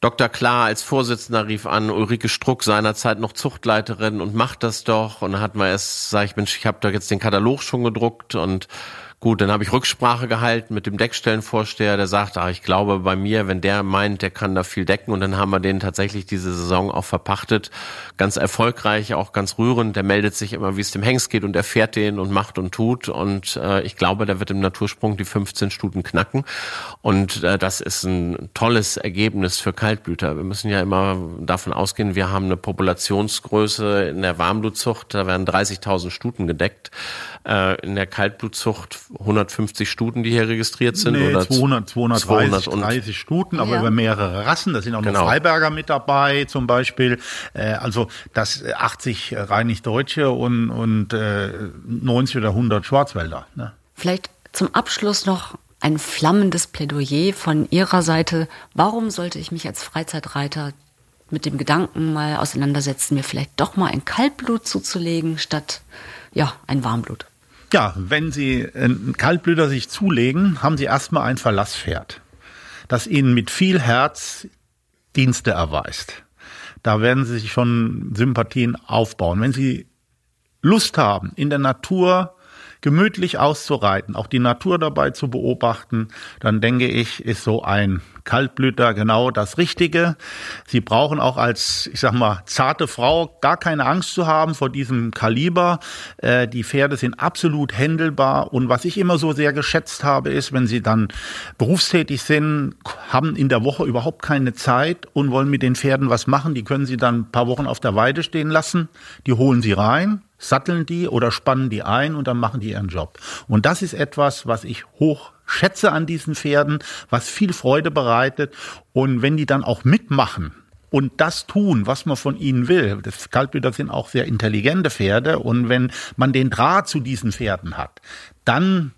Dr. 0.01 0.31
Klar 0.31 0.65
als 0.65 0.83
Vorsitzender 0.83 1.47
rief 1.47 1.67
an, 1.67 1.91
Ulrike 1.91 2.31
Struck 2.31 2.63
seinerzeit 2.63 3.21
noch 3.21 3.35
Zuchtleiterin 3.35 4.23
und 4.23 4.35
macht 4.35 4.63
das 4.63 4.83
doch. 4.83 5.21
Und 5.21 5.41
hat 5.41 5.57
man 5.57 5.69
erst, 5.69 6.09
sag 6.09 6.25
ich, 6.25 6.37
Mensch, 6.37 6.57
ich 6.57 6.67
habe 6.67 6.79
doch 6.81 6.91
jetzt 6.91 7.11
den 7.11 7.19
Katalog 7.19 7.63
schon 7.63 7.85
gedruckt 7.85 8.35
und 8.35 8.67
Gut, 9.23 9.43
dann 9.43 9.51
habe 9.51 9.63
ich 9.63 9.71
Rücksprache 9.71 10.29
gehalten 10.29 10.73
mit 10.73 10.87
dem 10.87 10.97
Deckstellenvorsteher, 10.97 11.99
der 11.99 12.07
sagt, 12.07 12.39
ach, 12.39 12.49
ich 12.49 12.63
glaube 12.63 13.01
bei 13.01 13.17
mir, 13.17 13.47
wenn 13.49 13.61
der 13.61 13.83
meint, 13.83 14.23
der 14.23 14.31
kann 14.31 14.55
da 14.55 14.63
viel 14.63 14.87
decken 14.87 15.13
und 15.13 15.21
dann 15.21 15.37
haben 15.37 15.51
wir 15.51 15.61
den 15.61 15.79
tatsächlich 15.79 16.25
diese 16.25 16.55
Saison 16.55 16.91
auch 16.91 17.05
verpachtet. 17.05 17.71
Ganz 18.17 18.39
erfolgreich, 18.39 19.13
auch 19.13 19.33
ganz 19.33 19.59
rührend. 19.59 19.95
Der 19.95 20.05
meldet 20.05 20.37
sich 20.37 20.55
immer, 20.55 20.79
wie 20.79 20.81
es 20.81 20.91
dem 20.91 21.03
Hengst 21.03 21.29
geht 21.29 21.45
und 21.45 21.55
er 21.55 21.65
fährt 21.65 21.97
den 21.97 22.19
und 22.19 22.31
macht 22.31 22.57
und 22.57 22.73
tut 22.73 23.11
und 23.11 23.57
äh, 23.57 23.83
ich 23.83 23.97
glaube, 23.97 24.25
der 24.25 24.41
wird 24.41 24.53
im 24.53 24.61
Natursprung 24.61 25.19
die 25.19 25.27
15 25.27 25.71
Stuten 25.71 26.03
knacken 26.03 26.45
und 27.03 27.45
äh, 27.45 27.59
das 27.59 27.83
ist 27.83 28.05
ein 28.05 28.49
tolles 28.55 28.97
Ergebnis 28.97 29.59
für 29.59 29.75
Kaltblüter. 29.75 30.35
Wir 30.37 30.45
müssen 30.45 30.71
ja 30.71 30.81
immer 30.81 31.19
davon 31.41 31.75
ausgehen, 31.75 32.15
wir 32.15 32.31
haben 32.31 32.47
eine 32.47 32.57
Populationsgröße 32.57 34.05
in 34.05 34.23
der 34.23 34.39
Warmblutzucht, 34.39 35.13
da 35.13 35.27
werden 35.27 35.45
30.000 35.45 36.09
Stuten 36.09 36.47
gedeckt. 36.47 36.91
Äh, 37.43 37.81
in 37.87 37.95
der 37.95 38.07
Kaltblutzucht 38.07 38.99
150 39.19 39.91
Stuten, 39.91 40.23
die 40.23 40.31
hier 40.31 40.47
registriert 40.47 40.99
sind? 40.99 41.15
Nee, 41.15 41.31
oder 41.31 41.49
200, 41.49 41.89
230 41.89 42.65
230 42.65 43.19
Stuten, 43.19 43.59
aber 43.59 43.73
ja. 43.73 43.81
über 43.81 43.91
mehrere 43.91 44.45
Rassen. 44.45 44.75
Da 44.75 44.83
sind 44.83 44.95
auch 44.95 45.01
genau. 45.01 45.21
noch 45.21 45.27
Freiberger 45.27 45.71
mit 45.71 45.89
dabei 45.89 46.45
zum 46.45 46.67
Beispiel. 46.67 47.19
Äh, 47.55 47.73
also 47.73 48.09
das 48.35 48.63
80 48.63 49.35
reinig 49.37 49.81
Deutsche 49.81 50.31
und, 50.31 50.69
und 50.69 51.15
äh, 51.15 51.49
90 51.87 52.37
oder 52.37 52.49
100 52.51 52.85
Schwarzwälder. 52.85 53.47
Ne? 53.55 53.73
Vielleicht 53.95 54.29
zum 54.53 54.75
Abschluss 54.75 55.25
noch 55.25 55.57
ein 55.81 55.99
flammendes 55.99 56.67
Plädoyer 56.67 57.33
von 57.33 57.69
Ihrer 57.71 58.03
Seite. 58.03 58.49
Warum 58.75 59.09
sollte 59.09 59.39
ich 59.39 59.51
mich 59.51 59.67
als 59.67 59.83
Freizeitreiter 59.83 60.73
mit 61.31 61.47
dem 61.47 61.57
Gedanken 61.57 62.13
mal 62.13 62.37
auseinandersetzen, 62.37 63.15
mir 63.15 63.25
vielleicht 63.25 63.53
doch 63.57 63.77
mal 63.77 63.91
ein 63.91 64.05
Kaltblut 64.05 64.67
zuzulegen, 64.67 65.39
statt 65.39 65.81
ja, 66.33 66.53
ein 66.67 66.85
Warmblut? 66.85 67.30
Ja, 67.73 67.95
wenn 67.97 68.33
Sie 68.33 68.69
einen 68.75 69.15
Kaltblüter 69.17 69.69
sich 69.69 69.89
zulegen, 69.89 70.63
haben 70.63 70.77
Sie 70.77 70.85
erstmal 70.85 71.25
ein 71.25 71.39
Verlasspferd, 71.39 72.21
das 72.89 73.07
Ihnen 73.07 73.33
mit 73.33 73.51
viel 73.51 73.79
Herz 73.79 74.49
Dienste 75.15 75.53
erweist. 75.53 76.25
Da 76.83 77.01
werden 77.01 77.25
Sie 77.25 77.39
sich 77.39 77.53
schon 77.53 78.13
Sympathien 78.15 78.77
aufbauen. 78.77 79.41
Wenn 79.41 79.53
Sie 79.53 79.87
Lust 80.63 80.99
haben, 80.99 81.33
in 81.37 81.51
der 81.51 81.59
Natur 81.59 82.37
gemütlich 82.81 83.39
auszureiten, 83.39 84.17
auch 84.17 84.27
die 84.27 84.39
Natur 84.39 84.79
dabei 84.79 85.11
zu 85.11 85.29
beobachten, 85.29 86.09
dann 86.41 86.61
denke 86.61 86.89
ich, 86.89 87.25
ist 87.25 87.45
so 87.45 87.63
ein 87.63 88.01
Kaltblüter 88.25 88.95
genau 88.95 89.31
das 89.31 89.59
Richtige. 89.59 90.17
Sie 90.67 90.81
brauchen 90.81 91.21
auch 91.21 91.37
als, 91.37 91.89
ich 91.93 92.01
sag 92.01 92.13
mal, 92.13 92.43
zarte 92.47 92.89
Frau 92.89 93.37
gar 93.41 93.57
keine 93.57 93.87
Angst 93.87 94.15
zu 94.15 94.27
haben 94.27 94.55
vor 94.55 94.71
diesem 94.71 95.11
Kaliber. 95.11 95.81
Äh, 96.19 96.49
die 96.49 96.65
Pferde 96.65 96.97
sind 96.97 97.15
absolut 97.15 97.77
händelbar. 97.77 98.53
Und 98.53 98.69
was 98.69 98.85
ich 98.85 98.99
immer 98.99 99.19
so 99.19 99.33
sehr 99.33 99.53
geschätzt 99.53 100.05
habe, 100.05 100.31
ist, 100.31 100.53
wenn 100.53 100.67
sie 100.67 100.83
dann 100.83 101.09
berufstätig 101.59 102.23
sind, 102.23 102.75
haben 103.11 103.37
in 103.37 103.49
der 103.49 103.65
Woche 103.65 103.85
überhaupt 103.85 104.23
keine 104.23 104.53
Zeit 104.53 105.07
und 105.13 105.31
wollen 105.31 105.51
mit 105.51 105.63
den 105.63 105.77
Pferden 105.77 106.11
was 106.11 106.27
machen. 106.27 106.55
Die 106.55 106.65
können 106.65 106.87
sie 106.87 106.97
dann 106.97 107.21
ein 107.21 107.31
paar 107.31 107.47
Wochen 107.47 107.67
auf 107.67 107.81
der 107.81 107.95
Weide 107.95 108.23
stehen 108.23 108.51
lassen. 108.51 108.89
Die 109.27 109.33
holen 109.33 109.63
sie 109.63 109.73
rein 109.73 110.23
satteln 110.41 110.87
die 110.87 111.07
oder 111.07 111.31
spannen 111.31 111.71
die 111.71 111.83
ein 111.83 112.17
und 112.17 112.27
dann 112.27 112.39
machen 112.39 112.61
die 112.61 112.71
ihren 112.71 112.89
Job. 112.89 113.19
Und 113.47 113.67
das 113.67 113.83
ist 113.83 113.93
etwas, 113.93 114.47
was 114.47 114.65
ich 114.65 114.85
hoch 114.99 115.33
schätze 115.51 115.93
an 115.93 116.07
diesen 116.07 116.35
Pferden, 116.35 116.79
was 117.09 117.29
viel 117.29 117.53
Freude 117.53 117.91
bereitet. 117.91 118.55
Und 118.93 119.23
wenn 119.23 119.37
die 119.37 119.47
dann 119.47 119.65
auch 119.65 119.85
mitmachen, 119.85 120.53
und 120.91 121.13
das 121.19 121.47
tun, 121.47 121.87
was 121.87 122.05
man 122.05 122.17
von 122.17 122.37
ihnen 122.37 122.69
will. 122.69 122.99
Das 123.03 123.31
Kaltblüter 123.31 123.73
sind 123.73 123.91
auch 123.91 124.09
sehr 124.09 124.27
intelligente 124.27 124.91
Pferde 124.91 125.39
und 125.39 125.69
wenn 125.69 125.93
man 126.17 126.33
den 126.33 126.51
Draht 126.51 126.89
zu 126.89 127.01
diesen 127.01 127.33
Pferden 127.33 127.77
hat, 127.77 128.01
dann 128.45 128.93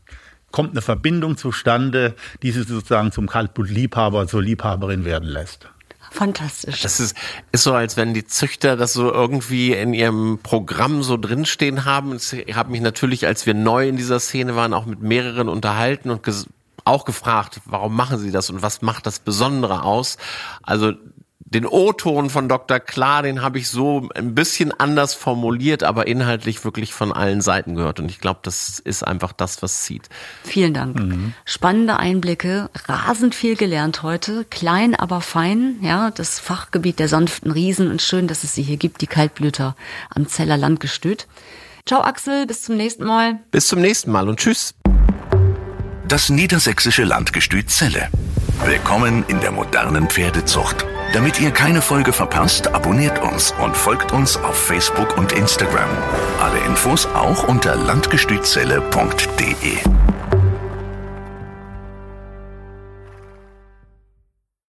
kommt 0.50 0.72
eine 0.72 0.82
Verbindung 0.82 1.36
zustande, 1.36 2.14
die 2.42 2.50
sie 2.50 2.62
sozusagen 2.62 3.12
zum 3.12 3.28
Kaltblutliebhaber 3.28 4.26
zur 4.26 4.42
Liebhaberin 4.42 5.04
werden 5.04 5.28
lässt. 5.28 5.68
Fantastisch. 6.12 6.82
Das 6.82 7.00
ist, 7.00 7.16
ist 7.52 7.62
so, 7.62 7.72
als 7.72 7.96
wenn 7.96 8.12
die 8.12 8.26
Züchter 8.26 8.76
das 8.76 8.92
so 8.92 9.10
irgendwie 9.10 9.72
in 9.72 9.94
ihrem 9.94 10.38
Programm 10.42 11.02
so 11.02 11.16
drinstehen 11.16 11.84
haben. 11.84 12.16
Ich 12.16 12.54
habe 12.54 12.70
mich 12.70 12.82
natürlich, 12.82 13.26
als 13.26 13.46
wir 13.46 13.54
neu 13.54 13.88
in 13.88 13.96
dieser 13.96 14.20
Szene 14.20 14.54
waren, 14.54 14.74
auch 14.74 14.84
mit 14.84 15.00
mehreren 15.00 15.48
unterhalten 15.48 16.10
und 16.10 16.22
auch 16.84 17.04
gefragt, 17.04 17.60
warum 17.64 17.96
machen 17.96 18.18
sie 18.18 18.30
das 18.30 18.50
und 18.50 18.60
was 18.62 18.82
macht 18.82 19.06
das 19.06 19.20
Besondere 19.20 19.84
aus? 19.84 20.18
Also 20.62 20.92
den 21.52 21.66
O-Ton 21.66 22.30
von 22.30 22.48
Dr. 22.48 22.80
Klar, 22.80 23.22
den 23.22 23.42
habe 23.42 23.58
ich 23.58 23.68
so 23.68 24.08
ein 24.14 24.34
bisschen 24.34 24.72
anders 24.72 25.14
formuliert, 25.14 25.84
aber 25.84 26.06
inhaltlich 26.06 26.64
wirklich 26.64 26.92
von 26.92 27.12
allen 27.12 27.40
Seiten 27.40 27.74
gehört. 27.74 28.00
Und 28.00 28.10
ich 28.10 28.20
glaube, 28.20 28.40
das 28.42 28.78
ist 28.78 29.06
einfach 29.06 29.32
das, 29.32 29.62
was 29.62 29.82
zieht. 29.82 30.08
Vielen 30.44 30.74
Dank. 30.74 30.98
Mhm. 30.98 31.34
Spannende 31.44 31.98
Einblicke, 31.98 32.70
rasend 32.86 33.34
viel 33.34 33.56
gelernt 33.56 34.02
heute, 34.02 34.44
klein, 34.48 34.94
aber 34.94 35.20
fein. 35.20 35.76
Ja, 35.82 36.10
das 36.10 36.40
Fachgebiet 36.40 36.98
der 36.98 37.08
sanften 37.08 37.52
Riesen 37.52 37.90
und 37.90 38.00
schön, 38.00 38.26
dass 38.26 38.44
es 38.44 38.54
sie 38.54 38.62
hier 38.62 38.78
gibt, 38.78 39.02
die 39.02 39.06
Kaltblüter 39.06 39.76
am 40.10 40.26
Zeller 40.26 40.56
Landgestüt. 40.56 41.26
Ciao 41.86 42.00
Axel, 42.00 42.46
bis 42.46 42.62
zum 42.62 42.76
nächsten 42.76 43.04
Mal. 43.04 43.40
Bis 43.50 43.66
zum 43.66 43.80
nächsten 43.80 44.10
Mal 44.10 44.28
und 44.28 44.38
tschüss. 44.38 44.74
Das 46.12 46.28
niedersächsische 46.28 47.04
Landgestüt 47.04 47.70
Zelle. 47.70 48.10
Willkommen 48.66 49.24
in 49.28 49.40
der 49.40 49.50
modernen 49.50 50.10
Pferdezucht. 50.10 50.84
Damit 51.14 51.40
ihr 51.40 51.52
keine 51.52 51.80
Folge 51.80 52.12
verpasst, 52.12 52.74
abonniert 52.74 53.22
uns 53.22 53.52
und 53.52 53.74
folgt 53.74 54.12
uns 54.12 54.36
auf 54.36 54.54
Facebook 54.54 55.16
und 55.16 55.32
Instagram. 55.32 55.88
Alle 56.38 56.58
Infos 56.66 57.06
auch 57.06 57.48
unter 57.48 57.76
landgestützelle.de. 57.76 59.78